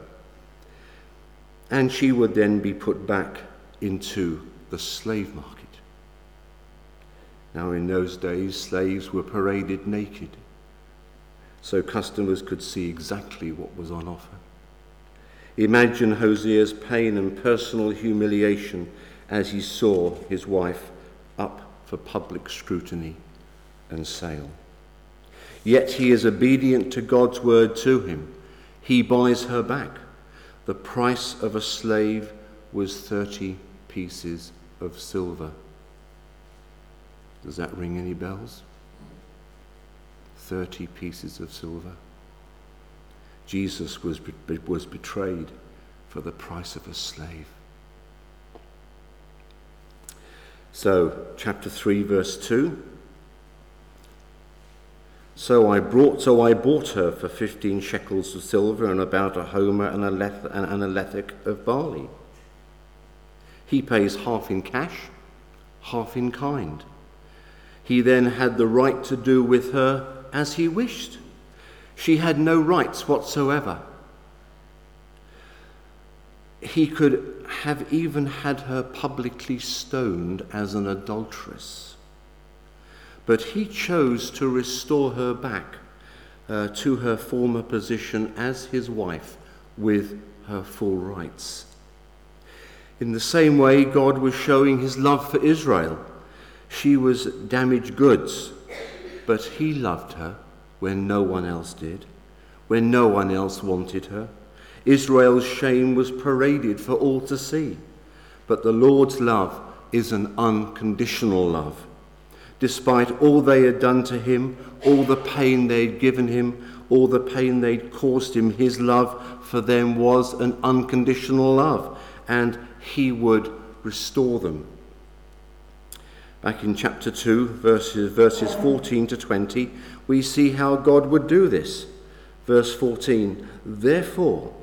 And 1.70 1.90
she 1.90 2.12
would 2.12 2.34
then 2.34 2.60
be 2.60 2.74
put 2.74 3.06
back 3.06 3.38
into 3.80 4.46
the 4.70 4.78
slave 4.78 5.34
market. 5.34 5.64
Now, 7.54 7.72
in 7.72 7.86
those 7.86 8.16
days, 8.16 8.60
slaves 8.60 9.12
were 9.12 9.22
paraded 9.22 9.86
naked, 9.86 10.30
so 11.62 11.82
customers 11.82 12.42
could 12.42 12.62
see 12.62 12.88
exactly 12.88 13.52
what 13.52 13.76
was 13.76 13.90
on 13.90 14.08
offer. 14.08 14.36
Imagine 15.56 16.16
Hosea's 16.16 16.72
pain 16.72 17.16
and 17.16 17.40
personal 17.40 17.90
humiliation 17.90 18.90
as 19.28 19.52
he 19.52 19.60
saw 19.60 20.14
his 20.28 20.46
wife 20.46 20.90
up 21.38 21.60
for 21.86 21.96
public 21.96 22.48
scrutiny 22.48 23.16
and 23.90 24.06
sale. 24.06 24.50
Yet 25.62 25.92
he 25.92 26.10
is 26.10 26.26
obedient 26.26 26.92
to 26.92 27.02
God's 27.02 27.40
word 27.40 27.76
to 27.76 28.00
him. 28.00 28.34
He 28.82 29.00
buys 29.00 29.44
her 29.44 29.62
back. 29.62 29.90
The 30.66 30.74
price 30.74 31.40
of 31.40 31.56
a 31.56 31.60
slave 31.60 32.32
was 32.72 33.00
30 33.00 33.56
pieces 33.88 34.52
of 34.80 34.98
silver. 34.98 35.52
Does 37.44 37.56
that 37.56 37.76
ring 37.76 37.98
any 37.98 38.14
bells? 38.14 38.62
30 40.38 40.86
pieces 40.88 41.40
of 41.40 41.52
silver. 41.52 41.92
Jesus 43.46 44.02
was, 44.02 44.20
was 44.66 44.86
betrayed 44.86 45.48
for 46.08 46.20
the 46.20 46.32
price 46.32 46.76
of 46.76 46.86
a 46.88 46.94
slave. 46.94 47.46
So, 50.72 51.26
chapter 51.36 51.70
3, 51.70 52.02
verse 52.02 52.36
2. 52.48 52.82
So 55.36 55.70
I 55.70 55.80
brought, 55.80 56.22
so 56.22 56.40
I 56.40 56.54
bought 56.54 56.90
her 56.90 57.10
for 57.10 57.28
fifteen 57.28 57.80
shekels 57.80 58.34
of 58.36 58.44
silver 58.44 58.90
and 58.90 59.00
about 59.00 59.36
a 59.36 59.42
homer 59.42 59.86
and 59.86 60.04
a, 60.04 60.10
leth, 60.10 60.44
and 60.44 60.82
a 60.82 60.86
lethek 60.86 61.32
of 61.44 61.64
barley. 61.64 62.08
He 63.66 63.82
pays 63.82 64.14
half 64.14 64.50
in 64.50 64.62
cash, 64.62 64.96
half 65.82 66.16
in 66.16 66.30
kind. 66.30 66.84
He 67.82 68.00
then 68.00 68.26
had 68.26 68.56
the 68.56 68.66
right 68.66 69.02
to 69.04 69.16
do 69.16 69.42
with 69.42 69.72
her 69.72 70.24
as 70.32 70.54
he 70.54 70.68
wished. 70.68 71.18
She 71.96 72.18
had 72.18 72.38
no 72.38 72.60
rights 72.60 73.08
whatsoever. 73.08 73.80
He 76.60 76.86
could 76.86 77.46
have 77.62 77.92
even 77.92 78.26
had 78.26 78.60
her 78.60 78.82
publicly 78.82 79.58
stoned 79.58 80.44
as 80.52 80.74
an 80.74 80.86
adulteress. 80.86 81.96
But 83.26 83.42
he 83.42 83.64
chose 83.66 84.30
to 84.32 84.48
restore 84.48 85.12
her 85.12 85.34
back 85.34 85.76
uh, 86.48 86.68
to 86.68 86.96
her 86.96 87.16
former 87.16 87.62
position 87.62 88.32
as 88.36 88.66
his 88.66 88.90
wife 88.90 89.36
with 89.78 90.20
her 90.46 90.62
full 90.62 90.96
rights. 90.96 91.66
In 93.00 93.12
the 93.12 93.20
same 93.20 93.58
way, 93.58 93.84
God 93.84 94.18
was 94.18 94.34
showing 94.34 94.80
his 94.80 94.98
love 94.98 95.30
for 95.30 95.42
Israel. 95.44 95.98
She 96.68 96.96
was 96.96 97.26
damaged 97.26 97.96
goods, 97.96 98.50
but 99.26 99.42
he 99.42 99.74
loved 99.74 100.14
her 100.14 100.36
when 100.80 101.06
no 101.06 101.22
one 101.22 101.44
else 101.44 101.74
did, 101.74 102.04
when 102.68 102.90
no 102.90 103.08
one 103.08 103.30
else 103.30 103.62
wanted 103.62 104.06
her. 104.06 104.28
Israel's 104.84 105.46
shame 105.46 105.94
was 105.94 106.10
paraded 106.10 106.80
for 106.80 106.92
all 106.92 107.20
to 107.22 107.38
see. 107.38 107.78
But 108.46 108.62
the 108.62 108.72
Lord's 108.72 109.20
love 109.20 109.60
is 109.92 110.12
an 110.12 110.34
unconditional 110.36 111.48
love. 111.48 111.86
Despite 112.58 113.10
all 113.22 113.40
they 113.40 113.62
had 113.62 113.80
done 113.80 114.04
to 114.04 114.18
him, 114.18 114.56
all 114.84 115.04
the 115.04 115.16
pain 115.16 115.66
they'd 115.68 115.98
given 115.98 116.28
him, 116.28 116.82
all 116.90 117.08
the 117.08 117.20
pain 117.20 117.60
they'd 117.60 117.92
caused 117.92 118.34
him, 118.34 118.52
his 118.52 118.80
love 118.80 119.22
for 119.42 119.60
them 119.60 119.96
was 119.96 120.34
an 120.34 120.58
unconditional 120.62 121.54
love, 121.54 121.98
and 122.28 122.58
he 122.80 123.12
would 123.12 123.52
restore 123.82 124.38
them. 124.40 124.66
Back 126.42 126.62
in 126.62 126.74
chapter 126.74 127.10
2, 127.10 127.48
verses, 127.48 128.12
verses 128.12 128.54
14 128.56 129.06
to 129.06 129.16
20, 129.16 129.70
we 130.06 130.22
see 130.22 130.52
how 130.52 130.76
God 130.76 131.06
would 131.06 131.26
do 131.26 131.48
this. 131.48 131.86
Verse 132.46 132.74
14 132.74 133.48
Therefore, 133.64 134.54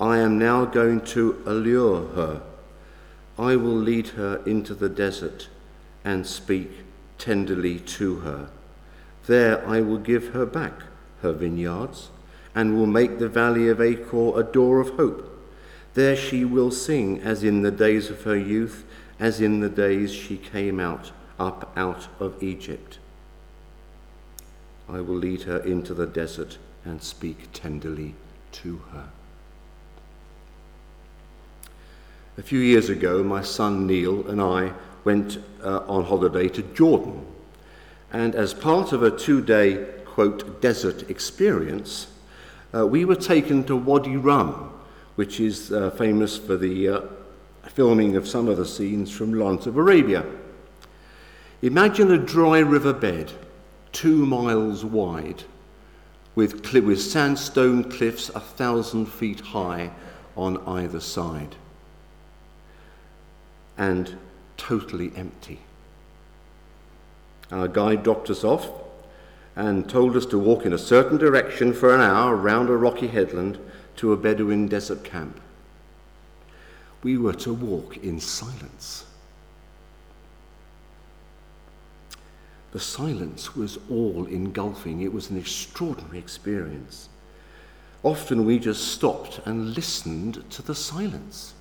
I 0.00 0.18
am 0.18 0.38
now 0.38 0.64
going 0.64 1.00
to 1.02 1.42
allure 1.44 2.08
her. 2.14 2.42
I 3.38 3.56
will 3.56 3.74
lead 3.74 4.08
her 4.08 4.42
into 4.46 4.74
the 4.74 4.88
desert 4.88 5.48
and 6.04 6.26
speak 6.26 6.70
tenderly 7.18 7.78
to 7.80 8.16
her. 8.20 8.50
There 9.26 9.66
I 9.66 9.80
will 9.80 9.98
give 9.98 10.28
her 10.28 10.46
back 10.46 10.82
her 11.22 11.32
vineyards 11.32 12.10
and 12.54 12.76
will 12.76 12.86
make 12.86 13.18
the 13.18 13.28
valley 13.28 13.68
of 13.68 13.80
Achor 13.80 14.38
a 14.38 14.42
door 14.42 14.80
of 14.80 14.90
hope. 14.90 15.26
There 15.94 16.16
she 16.16 16.44
will 16.44 16.70
sing 16.70 17.20
as 17.20 17.42
in 17.42 17.62
the 17.62 17.70
days 17.70 18.10
of 18.10 18.22
her 18.22 18.36
youth, 18.36 18.84
as 19.18 19.40
in 19.40 19.60
the 19.60 19.68
days 19.68 20.12
she 20.12 20.36
came 20.36 20.80
out 20.80 21.12
up 21.38 21.72
out 21.76 22.08
of 22.18 22.42
Egypt. 22.42 22.99
I 24.92 25.00
will 25.00 25.16
lead 25.16 25.42
her 25.42 25.58
into 25.58 25.94
the 25.94 26.06
desert 26.06 26.58
and 26.84 27.00
speak 27.02 27.52
tenderly 27.52 28.14
to 28.52 28.78
her. 28.92 29.08
A 32.36 32.42
few 32.42 32.58
years 32.58 32.88
ago, 32.88 33.22
my 33.22 33.42
son 33.42 33.86
Neil 33.86 34.26
and 34.26 34.40
I 34.40 34.72
went 35.04 35.38
uh, 35.62 35.80
on 35.86 36.04
holiday 36.04 36.48
to 36.48 36.62
Jordan. 36.62 37.24
And 38.12 38.34
as 38.34 38.52
part 38.52 38.92
of 38.92 39.02
a 39.02 39.16
two 39.16 39.40
day, 39.40 39.86
quote, 40.04 40.60
desert 40.60 41.08
experience, 41.08 42.08
uh, 42.74 42.86
we 42.86 43.04
were 43.04 43.16
taken 43.16 43.62
to 43.64 43.76
Wadi 43.76 44.16
Rum, 44.16 44.72
which 45.14 45.38
is 45.38 45.70
uh, 45.70 45.90
famous 45.90 46.36
for 46.36 46.56
the 46.56 46.88
uh, 46.88 47.00
filming 47.68 48.16
of 48.16 48.26
some 48.26 48.48
of 48.48 48.56
the 48.56 48.66
scenes 48.66 49.12
from 49.12 49.34
Lawrence 49.34 49.66
of 49.66 49.76
Arabia. 49.76 50.24
Imagine 51.62 52.10
a 52.10 52.18
dry 52.18 52.58
riverbed 52.58 53.32
two 53.92 54.26
miles 54.26 54.84
wide, 54.84 55.44
with, 56.34 56.72
with 56.72 57.00
sandstone 57.00 57.84
cliffs 57.84 58.28
a 58.30 58.40
thousand 58.40 59.06
feet 59.06 59.40
high 59.40 59.90
on 60.36 60.58
either 60.66 61.00
side, 61.00 61.56
and 63.76 64.16
totally 64.56 65.12
empty. 65.16 65.60
Our 67.50 67.68
guide 67.68 68.02
dropped 68.02 68.30
us 68.30 68.44
off 68.44 68.70
and 69.56 69.88
told 69.88 70.16
us 70.16 70.26
to 70.26 70.38
walk 70.38 70.64
in 70.64 70.72
a 70.72 70.78
certain 70.78 71.18
direction 71.18 71.72
for 71.72 71.94
an 71.94 72.00
hour 72.00 72.36
round 72.36 72.68
a 72.68 72.76
rocky 72.76 73.08
headland 73.08 73.58
to 73.96 74.12
a 74.12 74.16
Bedouin 74.16 74.68
desert 74.68 75.02
camp. 75.04 75.40
We 77.02 77.16
were 77.16 77.34
to 77.34 77.52
walk 77.52 77.96
in 77.98 78.20
silence. 78.20 79.04
The 82.72 82.80
silence 82.80 83.56
was 83.56 83.78
all 83.90 84.26
engulfing. 84.26 85.02
It 85.02 85.12
was 85.12 85.30
an 85.30 85.38
extraordinary 85.38 86.18
experience. 86.18 87.08
Often 88.02 88.44
we 88.44 88.58
just 88.58 88.88
stopped 88.88 89.40
and 89.44 89.74
listened 89.74 90.44
to 90.50 90.62
the 90.62 90.74
silence. 90.74 91.54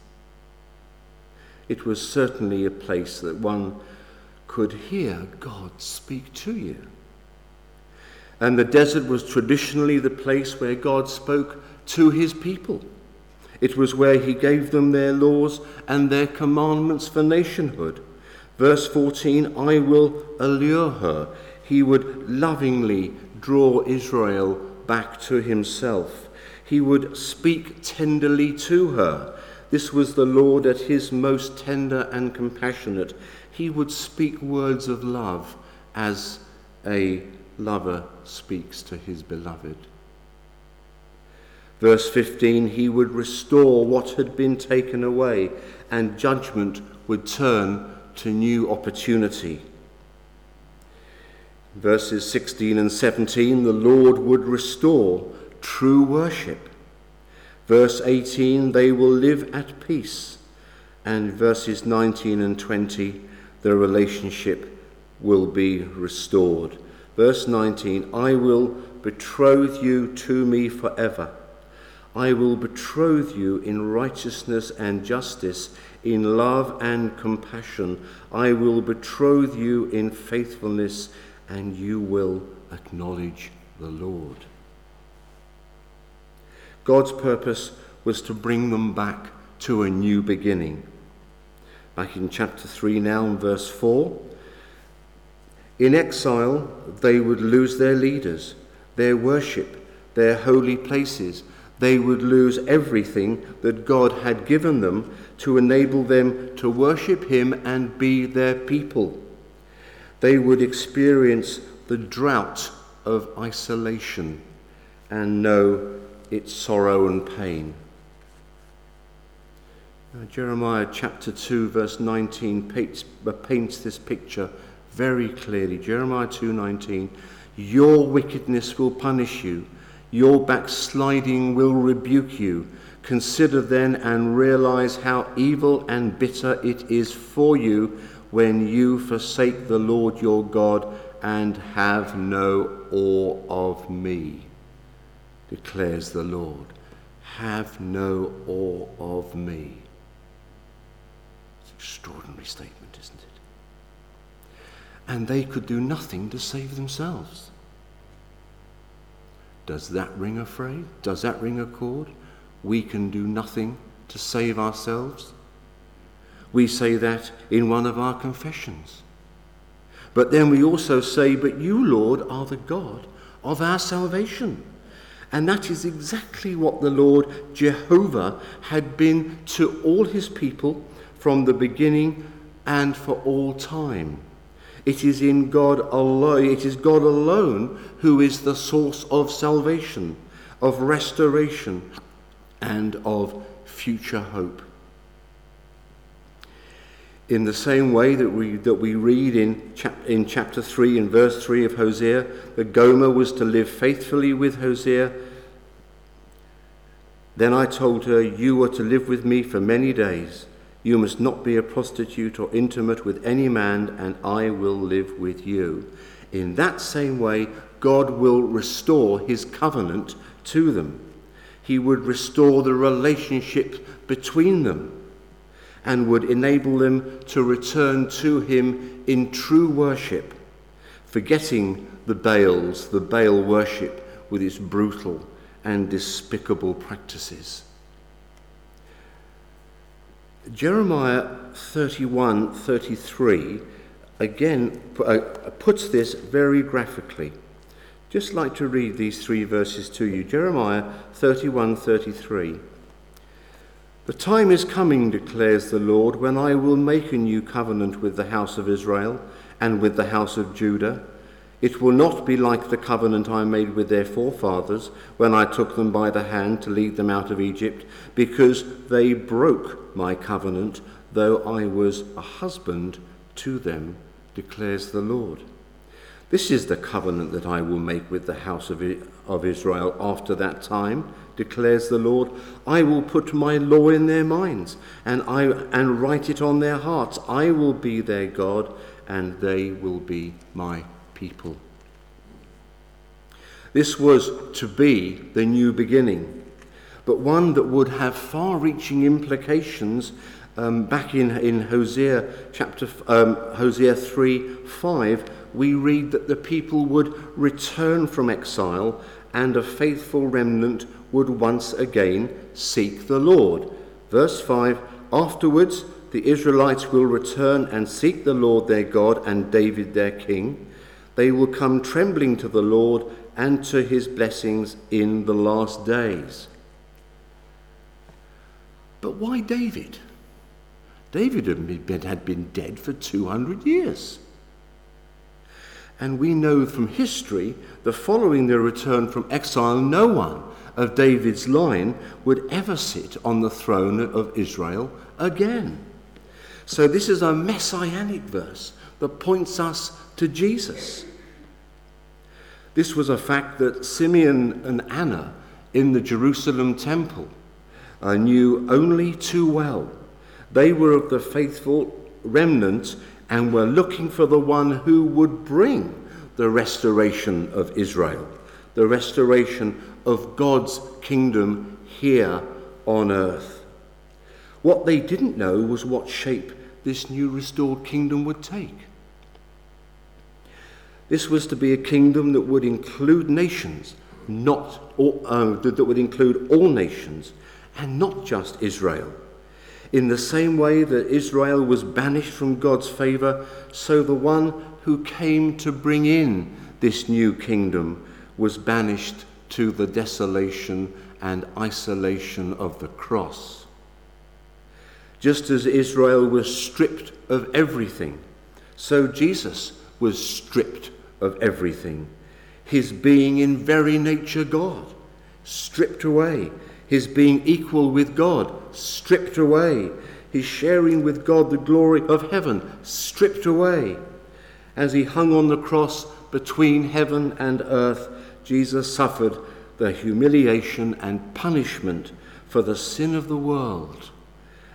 It 1.68 1.86
was 1.86 2.08
certainly 2.08 2.66
a 2.66 2.72
place 2.72 3.20
that 3.22 3.38
one 3.38 3.80
could 4.48 4.74
hear 4.74 5.28
God 5.40 5.72
speak 5.80 6.34
to 6.34 6.56
you. 6.56 6.78
And 8.40 8.58
the 8.58 8.64
desert 8.64 9.06
was 9.08 9.30
traditionally 9.30 10.00
the 10.00 10.10
place 10.10 10.60
where 10.60 10.76
God 10.76 11.10
spoke 11.10 11.62
to 11.88 12.10
his 12.10 12.34
people. 12.34 12.82
It 13.62 13.76
was 13.76 13.94
where 13.94 14.18
he 14.18 14.34
gave 14.34 14.72
them 14.72 14.92
their 14.92 15.12
laws 15.12 15.60
and 15.88 16.10
their 16.10 16.28
commandments 16.28 17.08
for 17.08 17.22
nationhood. 17.22 18.02
Verse 18.60 18.90
14 18.90 19.58
I 19.58 19.80
will 19.80 20.22
allure 20.38 20.92
her. 20.92 21.30
He 21.64 21.82
would 21.82 22.30
lovingly 22.30 23.14
draw 23.40 23.84
Israel 23.88 24.56
back 24.86 25.20
to 25.22 25.36
himself. 25.36 26.28
He 26.66 26.82
would 26.82 27.16
speak 27.16 27.78
tenderly 27.82 28.52
to 28.58 28.92
her. 28.92 29.40
This 29.72 29.94
was 29.94 30.16
the 30.16 30.26
Lord 30.26 30.66
at 30.66 30.82
his 30.82 31.10
most 31.10 31.58
tender 31.58 32.10
and 32.12 32.36
compassionate. 32.36 33.18
He 33.50 33.70
would 33.70 33.92
speak 33.92 34.42
words 34.42 34.90
of 34.90 35.06
love 35.06 35.56
as 35.96 36.40
a 36.86 37.24
lover 37.58 38.04
speaks 38.26 38.82
to 38.84 38.98
his 38.98 39.24
beloved. 39.24 39.78
Verse 41.80 42.10
15 42.10 42.72
He 42.72 42.90
would 42.90 43.12
restore 43.12 43.86
what 43.86 44.12
had 44.12 44.36
been 44.36 44.58
taken 44.58 45.02
away, 45.02 45.50
and 45.90 46.20
judgment 46.20 46.82
would 47.08 47.26
turn 47.26 47.96
to 48.20 48.30
new 48.30 48.70
opportunity. 48.70 49.62
Verses 51.76 52.30
16 52.30 52.78
and 52.78 52.92
17 52.92 53.64
The 53.64 53.72
Lord 53.72 54.18
would 54.20 54.44
restore 54.44 55.32
true 55.62 56.04
worship. 56.04 56.70
Verse 57.68 58.02
18 58.04 58.74
They 58.74 58.92
will 58.92 59.10
live 59.10 59.54
at 59.56 59.80
peace. 59.80 60.38
And 61.06 61.34
verses 61.34 61.86
19 61.86 62.42
and 62.42 62.60
20 62.60 63.22
The 63.62 63.76
relationship 63.76 64.78
will 65.22 65.46
be 65.46 65.84
restored. 65.84 66.78
Verse 67.16 67.48
19 67.48 68.14
I 68.14 68.34
will 68.36 68.68
betroth 69.02 69.82
you 69.82 70.14
to 70.16 70.46
me 70.46 70.68
forever. 70.68 71.39
I 72.20 72.34
will 72.34 72.58
betroth 72.58 73.34
you 73.38 73.60
in 73.60 73.92
righteousness 73.92 74.72
and 74.72 75.06
justice, 75.06 75.70
in 76.04 76.36
love 76.36 76.78
and 76.82 77.18
compassion. 77.18 78.06
I 78.30 78.52
will 78.52 78.82
betroth 78.82 79.56
you 79.56 79.86
in 79.86 80.12
faithfulness, 80.12 81.10
and 81.48 81.78
you 81.78 82.02
will 82.02 82.44
acknowledge 82.74 83.52
the 83.80 83.88
Lord. 83.88 84.36
God's 86.84 87.14
purpose 87.14 87.72
was 88.04 88.22
to 88.24 88.34
bring 88.34 88.70
them 88.70 88.94
back 88.94 89.28
to 89.60 89.84
a 89.84 89.90
new 89.90 90.22
beginning. 90.22 90.84
Back 91.96 92.18
in 92.18 92.28
chapter 92.28 92.68
3 92.68 93.00
now, 93.00 93.28
in 93.28 93.38
verse 93.38 93.70
4. 93.70 94.20
In 95.80 95.96
exile, 95.96 96.70
they 97.00 97.22
would 97.22 97.40
lose 97.40 97.78
their 97.78 97.96
leaders, 97.96 98.56
their 98.98 99.16
worship, 99.16 99.88
their 100.16 100.36
holy 100.36 100.76
places, 100.76 101.44
they 101.80 101.98
would 101.98 102.22
lose 102.22 102.58
everything 102.68 103.46
that 103.62 103.86
God 103.86 104.12
had 104.24 104.46
given 104.46 104.82
them 104.82 105.16
to 105.40 105.58
enable 105.58 106.04
them 106.04 106.56
to 106.58 106.70
worship 106.70 107.30
Him 107.30 107.54
and 107.66 107.98
be 107.98 108.26
their 108.26 108.56
people. 108.56 109.18
They 110.20 110.38
would 110.38 110.62
experience 110.62 111.62
the 111.88 111.98
drought 111.98 112.70
of 113.06 113.30
isolation 113.38 114.42
and 115.10 115.42
know 115.42 116.00
its 116.30 116.54
sorrow 116.54 117.08
and 117.08 117.26
pain. 117.38 117.74
Now, 120.14 120.26
Jeremiah 120.26 120.88
chapter 120.92 121.32
2, 121.32 121.70
verse 121.70 122.00
19 122.00 122.70
paints, 122.70 123.06
uh, 123.26 123.32
paints 123.32 123.78
this 123.78 123.98
picture 123.98 124.50
very 124.92 125.30
clearly. 125.30 125.78
Jeremiah 125.78 126.28
2:19, 126.28 127.10
"Your 127.56 128.08
wickedness 128.08 128.78
will 128.78 128.92
punish 128.92 129.44
you." 129.44 129.66
Your 130.12 130.44
backsliding 130.44 131.56
will 131.56 131.74
rebuke 131.74 132.40
you. 132.40 132.68
Consider 133.04 133.62
then 133.62 133.96
and 133.96 134.36
realize 134.38 134.98
how 134.98 135.28
evil 135.36 135.88
and 135.88 136.18
bitter 136.18 136.60
it 136.66 136.90
is 136.92 137.12
for 137.12 137.58
you 137.58 138.00
when 138.32 138.68
you 138.68 139.00
forsake 139.00 139.68
the 139.68 139.80
Lord 139.80 140.22
your 140.22 140.44
God 140.44 140.88
and 141.22 141.58
have 141.58 142.18
no 142.18 142.86
awe 142.92 143.38
of 143.50 143.90
me, 143.90 144.46
declares 145.50 146.12
the 146.12 146.24
Lord. 146.24 146.68
Have 147.38 147.80
no 147.80 148.34
awe 148.48 148.88
of 149.00 149.36
me. 149.36 149.78
It's 151.62 151.72
an 151.72 151.76
extraordinary 151.78 152.46
statement, 152.46 152.98
isn't 153.02 153.20
it? 153.20 154.60
And 155.08 155.28
they 155.28 155.44
could 155.44 155.66
do 155.66 155.80
nothing 155.80 156.30
to 156.32 156.40
save 156.40 156.76
themselves. 156.76 157.49
Does 159.70 159.90
that 159.90 160.10
ring 160.18 160.40
a 160.40 160.48
phrase? 160.48 160.84
Does 161.04 161.22
that 161.22 161.40
ring 161.44 161.60
a 161.60 161.66
chord? 161.68 162.08
We 162.64 162.82
can 162.82 163.12
do 163.12 163.28
nothing 163.28 163.78
to 164.08 164.18
save 164.18 164.58
ourselves. 164.58 165.32
We 166.52 166.66
say 166.66 166.96
that 166.96 167.32
in 167.52 167.70
one 167.70 167.86
of 167.86 168.00
our 168.00 168.20
confessions. 168.20 169.04
But 170.16 170.32
then 170.32 170.50
we 170.50 170.64
also 170.64 171.02
say, 171.02 171.36
But 171.36 171.60
you, 171.60 171.86
Lord, 171.86 172.24
are 172.32 172.48
the 172.48 172.58
God 172.58 173.06
of 173.44 173.62
our 173.62 173.78
salvation. 173.78 174.64
And 175.32 175.48
that 175.48 175.70
is 175.70 175.86
exactly 175.86 176.56
what 176.56 176.82
the 176.82 176.90
Lord 176.90 177.28
Jehovah 177.54 178.40
had 178.62 178.98
been 178.98 179.38
to 179.58 179.80
all 179.84 180.04
his 180.04 180.30
people 180.30 180.84
from 181.20 181.46
the 181.46 181.54
beginning 181.54 182.26
and 182.66 182.98
for 182.98 183.22
all 183.24 183.54
time. 183.54 184.20
It 184.90 185.04
is 185.04 185.22
in 185.22 185.52
God 185.52 185.82
alone, 185.92 186.46
it 186.46 186.66
is 186.66 186.76
God 186.76 187.04
alone 187.04 187.80
who 188.00 188.20
is 188.20 188.42
the 188.42 188.56
source 188.56 189.04
of 189.12 189.30
salvation, 189.30 190.18
of 190.64 190.82
restoration, 190.82 191.92
and 192.60 192.96
of 193.06 193.46
future 193.66 194.22
hope. 194.22 194.64
In 197.28 197.44
the 197.44 197.54
same 197.54 197.94
way 197.94 198.16
that 198.16 198.32
we, 198.32 198.56
that 198.56 198.74
we 198.74 198.96
read 198.96 199.36
in, 199.36 199.76
chap, 199.76 199.94
in 200.08 200.26
chapter 200.26 200.60
3 200.60 200.98
and 200.98 201.12
verse 201.12 201.46
3 201.46 201.66
of 201.66 201.76
Hosea, 201.76 202.26
that 202.56 202.74
Gomer 202.74 203.12
was 203.12 203.32
to 203.34 203.46
live 203.46 203.70
faithfully 203.70 204.34
with 204.34 204.60
Hosea. 204.60 205.12
Then 207.38 207.54
I 207.54 207.68
told 207.68 208.06
her, 208.06 208.24
You 208.24 208.64
are 208.64 208.70
to 208.70 208.82
live 208.82 209.08
with 209.08 209.24
me 209.24 209.44
for 209.44 209.62
many 209.62 209.94
days. 209.94 210.48
You 210.82 210.98
must 210.98 211.20
not 211.20 211.44
be 211.44 211.58
a 211.58 211.64
prostitute 211.64 212.40
or 212.40 212.50
intimate 212.54 213.06
with 213.06 213.26
any 213.26 213.50
man, 213.50 213.90
and 214.00 214.16
I 214.24 214.50
will 214.50 214.80
live 214.80 215.20
with 215.20 215.46
you. 215.46 215.92
In 216.32 216.56
that 216.56 216.80
same 216.80 217.20
way, 217.20 217.48
God 217.80 218.12
will 218.12 218.42
restore 218.42 219.20
his 219.20 219.46
covenant 219.46 220.16
to 220.46 220.72
them. 220.72 221.00
He 221.62 221.80
would 221.80 222.00
restore 222.00 222.64
the 222.64 222.74
relationship 222.74 224.08
between 224.08 224.64
them 224.64 224.96
and 225.86 226.08
would 226.08 226.24
enable 226.24 226.78
them 226.78 227.20
to 227.28 227.44
return 227.44 228.10
to 228.10 228.42
him 228.42 229.04
in 229.08 229.32
true 229.32 229.70
worship, 229.70 230.34
forgetting 231.06 231.88
the 232.06 232.16
Baals, 232.16 232.90
the 232.90 233.00
Baal 233.00 233.42
worship 233.44 234.28
with 234.30 234.42
its 234.42 234.58
brutal 234.58 235.28
and 235.64 235.90
despicable 235.90 236.74
practices. 236.74 237.64
Jeremiah 240.52 241.36
31 241.54 242.54
33 242.54 243.60
again 244.20 244.82
uh, 245.06 245.20
puts 245.60 245.90
this 245.90 246.14
very 246.14 246.62
graphically. 246.64 247.34
Just 248.10 248.34
like 248.34 248.56
to 248.56 248.68
read 248.68 248.98
these 248.98 249.24
three 249.24 249.44
verses 249.44 249.90
to 249.92 250.06
you. 250.06 250.24
Jeremiah 250.24 250.92
31 251.14 251.76
33. 251.76 252.60
The 254.06 254.14
time 254.14 254.50
is 254.50 254.66
coming, 254.66 255.12
declares 255.12 255.70
the 255.70 255.80
Lord, 255.80 256.16
when 256.16 256.36
I 256.36 256.56
will 256.56 256.78
make 256.78 257.12
a 257.12 257.18
new 257.18 257.44
covenant 257.44 258.02
with 258.02 258.16
the 258.16 258.30
house 258.30 258.58
of 258.58 258.68
Israel 258.68 259.22
and 259.62 259.80
with 259.80 259.96
the 259.98 260.10
house 260.10 260.36
of 260.36 260.56
Judah 260.56 261.06
it 261.62 261.82
will 261.82 261.92
not 261.92 262.26
be 262.26 262.38
like 262.38 262.70
the 262.70 262.78
covenant 262.78 263.28
I 263.28 263.44
made 263.44 263.76
with 263.76 263.90
their 263.90 264.06
forefathers 264.06 264.88
when 265.18 265.34
I 265.34 265.46
took 265.46 265.76
them 265.76 265.92
by 265.92 266.10
the 266.10 266.24
hand 266.24 266.62
to 266.64 266.70
lead 266.70 266.96
them 266.96 267.10
out 267.10 267.32
of 267.32 267.42
Egypt, 267.42 267.86
because 268.16 268.64
they 268.88 269.14
broke 269.14 269.96
my 269.96 270.16
covenant, 270.16 270.82
though 271.12 271.44
I 271.44 271.66
was 271.66 272.04
a 272.16 272.22
husband 272.22 273.00
to 273.36 273.60
them, 273.60 273.98
declares 274.36 274.92
the 274.92 275.02
Lord. 275.02 275.42
This 276.30 276.52
is 276.52 276.68
the 276.68 276.78
covenant 276.78 277.32
that 277.32 277.46
I 277.46 277.62
will 277.62 277.80
make 277.80 278.10
with 278.10 278.26
the 278.26 278.36
house 278.36 278.70
of, 278.70 278.82
of 279.28 279.46
Israel 279.46 279.96
after 280.00 280.36
that 280.36 280.62
time, 280.62 281.14
declares 281.36 281.90
the 281.90 281.98
Lord. 281.98 282.30
I 282.68 282.84
will 282.84 283.02
put 283.02 283.34
my 283.34 283.58
law 283.58 283.90
in 283.90 284.06
their 284.06 284.24
minds 284.24 284.78
and, 285.06 285.24
I, 285.24 285.44
and 285.72 286.02
write 286.02 286.30
it 286.30 286.42
on 286.42 286.60
their 286.60 286.78
hearts. 286.78 287.18
I 287.28 287.52
will 287.52 287.74
be 287.74 288.00
their 288.02 288.28
God, 288.28 288.72
and 289.08 289.42
they 289.42 289.72
will 289.72 290.00
be 290.00 290.36
my 290.54 290.84
people. 291.20 291.58
This 293.74 294.00
was 294.00 294.32
to 294.60 294.68
be 294.68 295.12
the 295.34 295.46
new 295.46 295.74
beginning, 295.74 296.44
but 297.06 297.20
one 297.20 297.54
that 297.54 297.64
would 297.64 297.90
have 297.90 298.16
far 298.16 298.58
reaching 298.58 299.04
implications. 299.04 300.14
Um, 300.58 300.86
back 300.86 301.14
in, 301.14 301.38
in 301.38 301.62
Hosea 301.62 302.34
chapter 302.52 302.88
um, 303.08 303.36
Hosea 303.56 303.96
3 303.96 304.56
5, 304.66 305.30
we 305.54 305.74
read 305.74 306.12
that 306.12 306.28
the 306.28 306.36
people 306.36 306.86
would 306.86 307.14
return 307.38 308.08
from 308.08 308.30
exile 308.30 309.02
and 309.34 309.56
a 309.56 309.64
faithful 309.64 310.28
remnant 310.28 310.86
would 311.12 311.30
once 311.30 311.74
again 311.74 312.30
seek 312.54 313.08
the 313.08 313.20
Lord. 313.20 313.70
Verse 314.10 314.42
5 314.42 314.80
Afterwards, 315.14 315.86
the 316.12 316.28
Israelites 316.28 316.92
will 316.92 317.06
return 317.06 317.66
and 317.66 317.88
seek 317.88 318.24
the 318.24 318.34
Lord 318.34 318.68
their 318.68 318.84
God 318.84 319.26
and 319.28 319.52
David 319.52 319.94
their 319.94 320.12
king. 320.12 320.66
They 321.20 321.34
will 321.34 321.48
come 321.48 321.82
trembling 321.82 322.38
to 322.38 322.48
the 322.48 322.62
Lord 322.62 323.04
and 323.36 323.62
to 323.66 323.84
his 323.84 324.08
blessings 324.08 324.78
in 324.90 325.26
the 325.26 325.34
last 325.34 325.86
days. 325.86 326.48
But 329.02 329.16
why 329.16 329.42
David? 329.42 329.98
David 331.12 331.46
had 332.06 332.24
been 332.24 332.52
dead 332.54 332.80
for 332.80 332.94
200 332.94 333.66
years. 333.66 334.20
And 336.00 336.20
we 336.20 336.34
know 336.34 336.66
from 336.66 336.88
history 336.88 337.54
that 337.84 337.92
following 337.92 338.48
their 338.48 338.62
return 338.62 339.10
from 339.10 339.28
exile, 339.30 339.82
no 339.82 340.08
one 340.08 340.42
of 340.78 340.96
David's 340.96 341.50
line 341.50 341.96
would 342.24 342.48
ever 342.50 342.78
sit 342.78 343.18
on 343.26 343.42
the 343.42 343.50
throne 343.50 344.00
of 344.00 344.32
Israel 344.38 344.90
again. 345.18 345.84
So, 346.66 346.88
this 346.88 347.10
is 347.10 347.22
a 347.22 347.34
messianic 347.34 348.22
verse 348.22 348.72
that 349.00 349.20
points 349.20 349.60
us 349.60 349.98
to 350.18 350.28
Jesus. 350.28 351.06
This 352.74 352.96
was 352.96 353.10
a 353.10 353.18
fact 353.18 353.60
that 353.60 353.84
Simeon 353.86 354.62
and 354.66 354.82
Anna 354.92 355.34
in 355.74 355.92
the 355.92 356.02
Jerusalem 356.02 356.76
temple 356.76 357.28
knew 358.02 358.68
only 358.70 359.14
too 359.16 359.50
well. 359.50 359.92
They 360.52 360.74
were 360.74 360.94
of 360.94 361.10
the 361.10 361.20
faithful 361.20 361.94
remnant 362.24 362.96
and 363.30 363.54
were 363.54 363.66
looking 363.66 364.10
for 364.10 364.26
the 364.26 364.40
one 364.40 364.72
who 364.72 365.04
would 365.06 365.46
bring 365.46 365.94
the 366.36 366.50
restoration 366.50 367.52
of 367.54 367.78
Israel, 367.78 368.28
the 368.74 368.88
restoration 368.88 369.82
of 370.06 370.36
God's 370.36 370.80
kingdom 371.02 371.78
here 371.86 372.42
on 372.86 373.12
earth. 373.12 373.64
What 374.62 374.86
they 374.86 375.00
didn't 375.00 375.38
know 375.38 375.60
was 375.60 375.86
what 375.86 376.10
shape 376.10 376.52
this 376.84 377.10
new 377.10 377.30
restored 377.30 377.84
kingdom 377.86 378.26
would 378.26 378.42
take. 378.42 378.78
This 381.10 381.28
was 381.28 381.48
to 381.48 381.56
be 381.56 381.74
a 381.74 381.78
kingdom 381.78 382.34
that 382.34 382.42
would 382.42 382.64
include 382.64 383.30
nations, 383.30 383.96
not 384.28 384.94
all, 384.96 385.22
uh, 385.26 385.56
that 385.56 385.84
would 385.84 385.98
include 385.98 386.50
all 386.52 386.70
nations, 386.70 387.34
and 387.78 387.98
not 387.98 388.26
just 388.26 388.62
Israel. 388.62 389.12
In 389.92 390.08
the 390.08 390.20
same 390.20 390.56
way 390.58 390.84
that 390.84 391.08
Israel 391.08 391.64
was 391.66 391.84
banished 391.84 392.32
from 392.32 392.60
God's 392.60 392.88
favor, 392.88 393.48
so 393.72 394.04
the 394.04 394.14
one 394.14 394.54
who 394.84 395.04
came 395.04 395.58
to 395.58 395.72
bring 395.72 396.06
in 396.06 396.56
this 396.80 397.10
new 397.10 397.34
kingdom 397.34 398.06
was 398.38 398.58
banished 398.58 399.26
to 399.50 399.72
the 399.72 399.88
desolation 399.88 400.94
and 401.22 401.46
isolation 401.58 402.54
of 402.54 402.78
the 402.80 402.88
cross. 402.88 403.66
Just 405.20 405.50
as 405.50 405.66
Israel 405.66 406.26
was 406.26 406.56
stripped 406.56 407.12
of 407.30 407.50
everything, 407.56 408.20
so 408.76 409.08
Jesus 409.08 409.74
was 410.00 410.24
stripped 410.24 410.92
of 411.22 411.42
everything. 411.42 412.08
His 412.64 412.92
being 412.92 413.40
in 413.40 413.58
very 413.58 413.98
nature 413.98 414.44
God, 414.44 414.94
stripped 415.44 416.04
away. 416.04 416.52
His 416.88 417.08
being 417.08 417.42
equal 417.46 417.92
with 417.92 418.16
God, 418.16 418.54
stripped 418.76 419.38
away. 419.38 419.90
His 420.32 420.46
sharing 420.46 421.04
with 421.04 421.26
God 421.26 421.50
the 421.50 421.58
glory 421.58 422.02
of 422.08 422.32
heaven, 422.32 422.72
stripped 422.84 423.46
away. 423.46 423.98
As 424.76 424.94
he 424.94 425.04
hung 425.04 425.36
on 425.36 425.48
the 425.48 425.58
cross 425.58 426.06
between 426.32 426.90
heaven 426.90 427.36
and 427.40 427.62
earth, 427.62 428.08
Jesus 428.44 428.94
suffered 428.94 429.38
the 429.78 429.92
humiliation 429.92 430.94
and 430.96 431.34
punishment 431.34 432.12
for 432.48 432.62
the 432.62 432.76
sin 432.76 433.16
of 433.16 433.28
the 433.28 433.38
world 433.38 434.10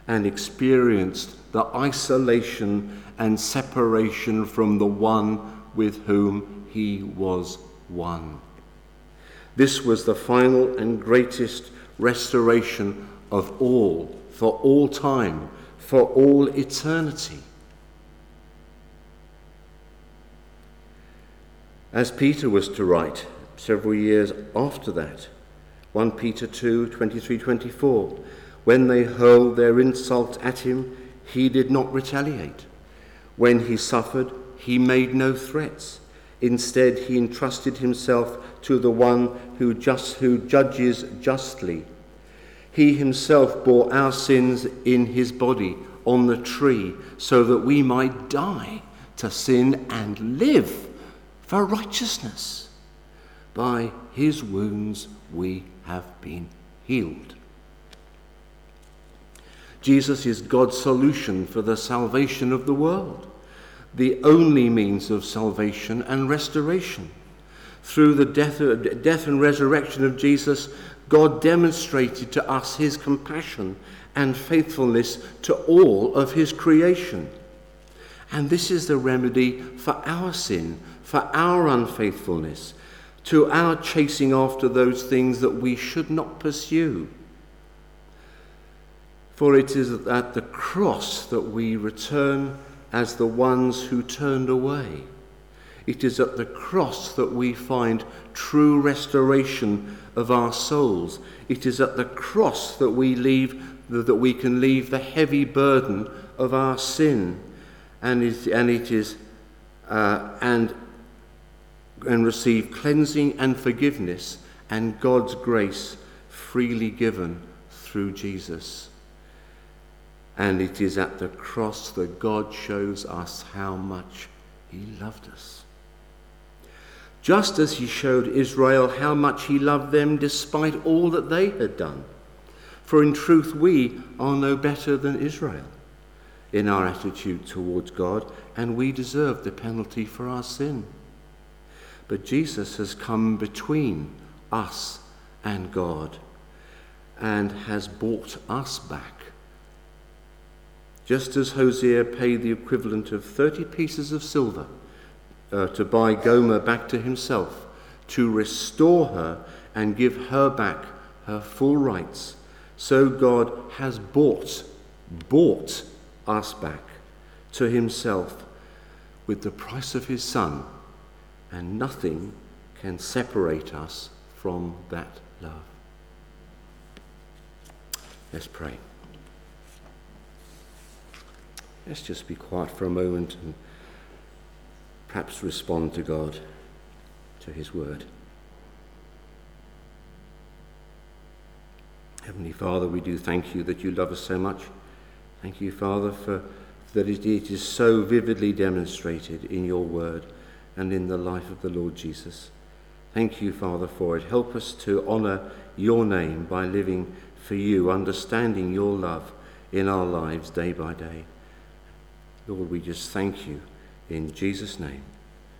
and 0.07 0.27
experienced 0.27 1.53
the 1.53 1.65
isolation 1.75 3.03
and 3.19 3.39
separation 3.39 4.45
from 4.45 4.79
the 4.79 4.87
one 4.87 5.54
with 5.75 6.07
whom 6.07 6.67
he 6.71 7.03
was 7.03 7.59
one. 7.89 8.41
This 9.57 9.83
was 9.83 10.05
the 10.05 10.15
final 10.15 10.77
and 10.77 11.01
greatest 11.01 11.71
restoration 11.99 13.09
of 13.31 13.61
all, 13.61 14.19
for 14.33 14.59
all 14.59 14.89
time, 14.89 15.49
for 15.79 16.03
all 16.03 16.49
eternity. 16.49 17.39
As 21.93 22.11
Peter 22.11 22.51
was 22.51 22.69
to 22.71 22.85
write, 22.85 23.27
several 23.57 23.95
years 23.95 24.33
after 24.57 24.91
that. 24.93 25.29
1 25.93 26.11
Peter 26.13 26.47
2 26.49 26.89
23 26.89 27.39
24. 27.39 28.19
When 28.65 28.89
they 28.89 29.05
hurled 29.05 29.57
their 29.57 29.79
insult 29.79 30.43
at 30.43 30.61
him, 30.61 30.97
he 31.25 31.49
did 31.49 31.71
not 31.71 31.93
retaliate. 31.93 32.67
When 33.37 33.67
he 33.69 33.77
suffered, 33.77 34.33
he 34.65 34.79
made 34.79 35.15
no 35.15 35.35
threats. 35.35 36.01
Instead, 36.41 36.99
he 36.99 37.19
entrusted 37.19 37.79
himself 37.79 38.39
to 38.63 38.79
the 38.79 38.91
one 38.91 39.29
who, 39.59 39.75
just, 39.75 40.17
who 40.17 40.39
judges 40.39 41.05
justly. 41.21 41.85
He 42.73 42.95
himself 42.95 43.63
bore 43.63 43.93
our 43.93 44.11
sins 44.11 44.67
in 44.87 45.07
his 45.07 45.33
body 45.33 45.77
on 46.07 46.27
the 46.27 46.39
tree 46.39 46.95
so 47.19 47.45
that 47.45 47.59
we 47.59 47.83
might 47.83 48.31
die 48.31 48.83
to 49.19 49.31
sin 49.31 49.87
and 49.91 50.39
live 50.39 50.89
for 51.43 51.67
righteousness. 51.67 52.71
By 53.53 53.93
his 54.13 54.43
wounds 54.43 55.09
we 55.33 55.65
have 55.85 56.21
been 56.23 56.49
healed. 56.87 57.35
Jesus 59.83 60.25
is 60.25 60.41
God's 60.41 60.79
solution 60.79 61.47
for 61.47 61.61
the 61.61 61.77
salvation 61.77 62.51
of 62.51 62.65
the 62.65 62.73
world, 62.75 63.31
the 63.97 64.23
only 64.25 64.69
means 64.69 65.11
of 65.11 65.25
salvation 65.25 66.03
and 66.03 66.29
restoration. 66.29 67.11
Through 67.83 68.15
the 68.15 68.25
death, 68.25 68.61
uh, 68.61 68.75
death 68.75 69.27
and 69.27 69.41
resurrection 69.41 70.05
of 70.05 70.17
Jesus, 70.17 70.69
God 71.09 71.41
demonstrated 71.41 72.33
to 72.33 72.49
us 72.49 72.77
his 72.77 72.97
compassion 72.97 73.77
and 74.17 74.37
faithfulness 74.37 75.19
to 75.43 75.55
all 75.55 76.15
of 76.15 76.33
his 76.33 76.53
creation. 76.53 77.29
And 78.33 78.49
this 78.49 78.71
is 78.71 78.87
the 78.87 78.97
remedy 78.97 79.61
for 79.61 80.03
our 80.07 80.33
sin, 80.33 80.81
for 81.03 81.31
our 81.35 81.69
unfaithfulness, 81.69 82.75
to 83.25 83.51
our 83.51 83.77
chasing 83.77 84.33
after 84.33 84.69
those 84.69 85.03
things 85.03 85.41
that 85.41 85.51
we 85.51 85.77
should 85.77 86.11
not 86.11 86.41
pursue. 86.41 87.09
For 89.37 89.57
it 89.59 89.77
is 89.77 90.07
at 90.07 90.35
the 90.35 90.43
cross 90.43 91.27
that 91.27 91.41
we 91.41 91.77
return 91.77 92.59
as 92.95 93.17
the 93.17 93.27
ones 93.27 93.83
who 93.83 94.05
turned 94.05 94.49
away. 94.49 95.03
It 95.85 96.05
is 96.05 96.21
at 96.21 96.37
the 96.37 96.47
cross 96.47 97.13
that 97.15 97.33
we 97.33 97.53
find 97.53 98.05
true 98.35 98.81
restoration 98.81 99.99
of 100.15 100.31
our 100.31 100.53
souls. 100.53 101.19
It 101.49 101.67
is 101.67 101.81
at 101.81 101.97
the 101.97 102.05
cross 102.05 102.77
that 102.77 102.91
we 102.91 103.17
leave 103.17 103.61
that 103.91 104.15
we 104.15 104.33
can 104.33 104.61
leave 104.61 104.91
the 104.91 105.01
heavy 105.01 105.45
burden 105.45 106.09
of 106.39 106.55
our 106.55 106.79
sin, 106.79 107.39
and 108.01 108.23
it, 108.23 108.47
and 108.47 108.71
it 108.71 108.93
is 108.93 109.17
uh, 109.91 110.39
and 110.41 110.73
and 112.07 112.25
receive 112.25 112.71
cleansing 112.71 113.39
and 113.41 113.57
forgiveness 113.57 114.39
and 114.71 114.99
God's 115.01 115.35
grace 115.35 115.97
freely 116.29 116.91
given 116.91 117.43
through 117.71 118.13
Jesus. 118.13 118.89
And 120.37 120.61
it 120.61 120.81
is 120.81 120.99
at 120.99 121.19
the 121.19 121.29
cross 121.29 121.91
that 121.93 122.19
God 122.19 122.53
shows 122.53 123.07
us 123.07 123.43
how 123.55 123.77
much 123.77 124.29
He 124.71 124.87
loved 125.01 125.29
us. 125.31 125.63
Just 127.23 127.59
as 127.59 127.75
He 127.75 127.87
showed 127.87 128.29
Israel 128.29 128.89
how 128.89 129.15
much 129.15 129.45
He 129.45 129.59
loved 129.59 129.93
them 129.93 130.17
despite 130.17 130.85
all 130.85 131.11
that 131.11 131.31
they 131.31 131.51
had 131.51 131.77
done. 131.77 132.05
For 132.85 133.03
in 133.03 133.15
truth, 133.15 133.55
we 133.55 134.01
are 134.21 134.37
no 134.37 134.57
better 134.57 134.97
than 134.97 135.21
Israel 135.21 135.65
in 136.53 136.69
our 136.69 136.87
attitude 136.87 137.47
towards 137.47 137.91
God, 137.91 138.31
and 138.57 138.77
we 138.77 138.93
deserve 138.93 139.43
the 139.43 139.51
penalty 139.51 140.05
for 140.05 140.29
our 140.29 140.43
sin. 140.43 140.85
But 142.07 142.25
Jesus 142.25 142.77
has 142.77 142.95
come 142.95 143.37
between 143.37 144.15
us 144.53 145.01
and 145.45 145.73
God 145.73 146.19
and 147.19 147.51
has 147.51 147.89
bought 147.89 148.37
us 148.49 148.79
back. 148.79 149.24
Just 151.05 151.37
as 151.37 151.51
Hosea 151.51 152.05
paid 152.05 152.43
the 152.43 152.53
equivalent 152.53 153.13
of 153.13 153.25
30 153.25 153.65
pieces 153.65 154.13
of 154.13 154.23
silver 154.23 154.67
uh, 155.53 155.67
to 155.69 155.85
buy 155.85 156.15
Gomer 156.15 156.59
back 156.59 156.89
to 156.89 157.01
himself, 157.01 157.67
to 158.09 158.31
restore 158.31 159.07
her 159.07 159.45
and 159.75 159.97
give 159.97 160.29
her 160.29 160.49
back 160.49 160.85
her 161.27 161.41
full 161.41 161.77
rights. 161.77 162.37
So 162.77 163.09
God 163.09 163.53
has 163.73 163.99
bought, 163.99 164.65
bought 165.29 165.85
us 166.27 166.55
back 166.55 166.83
to 167.53 167.65
himself 167.65 168.43
with 169.27 169.43
the 169.43 169.51
price 169.51 169.95
of 169.95 170.07
his 170.07 170.25
Son, 170.25 170.65
and 171.53 171.79
nothing 171.79 172.33
can 172.81 172.99
separate 172.99 173.75
us 173.75 174.11
from 174.37 174.75
that 174.91 175.21
love. 175.41 175.63
Let's 178.33 178.47
pray. 178.47 178.79
Let's 181.87 182.03
just 182.03 182.27
be 182.27 182.35
quiet 182.35 182.71
for 182.71 182.87
a 182.87 182.91
moment 182.91 183.37
and 183.43 183.55
perhaps 185.09 185.43
respond 185.43 185.95
to 185.95 186.03
God, 186.03 186.39
to 187.41 187.53
His 187.53 187.75
Word. 187.75 188.05
Heavenly 192.25 192.53
Father, 192.53 192.89
we 192.89 193.03
do 193.03 193.19
thank 193.19 193.55
you 193.55 193.63
that 193.65 193.85
you 193.85 193.91
love 193.91 194.11
us 194.11 194.21
so 194.21 194.39
much. 194.39 194.63
Thank 195.43 195.61
you, 195.61 195.71
Father, 195.71 196.11
for 196.11 196.43
that 196.95 197.09
it 197.09 197.27
is 197.27 197.63
so 197.63 198.03
vividly 198.03 198.53
demonstrated 198.53 199.45
in 199.45 199.67
your 199.67 199.85
word 199.85 200.25
and 200.77 200.93
in 200.93 201.09
the 201.09 201.19
life 201.19 201.51
of 201.51 201.61
the 201.61 201.69
Lord 201.69 201.97
Jesus. 201.97 202.51
Thank 203.13 203.43
you, 203.43 203.53
Father, 203.53 203.87
for 203.87 204.17
it. 204.17 204.25
Help 204.25 204.57
us 204.57 204.73
to 204.73 205.07
honour 205.07 205.51
your 205.77 206.07
name 206.07 206.47
by 206.47 206.65
living 206.65 207.15
for 207.37 207.57
you, 207.57 207.91
understanding 207.91 208.73
your 208.73 208.97
love 208.97 209.33
in 209.71 209.87
our 209.87 210.07
lives 210.07 210.49
day 210.51 210.73
by 210.73 210.95
day. 210.95 211.25
Lord, 212.47 212.71
we 212.71 212.81
just 212.81 213.11
thank 213.11 213.47
you 213.47 213.61
in 214.11 214.33
Jesus' 214.35 214.79
name. 214.79 215.03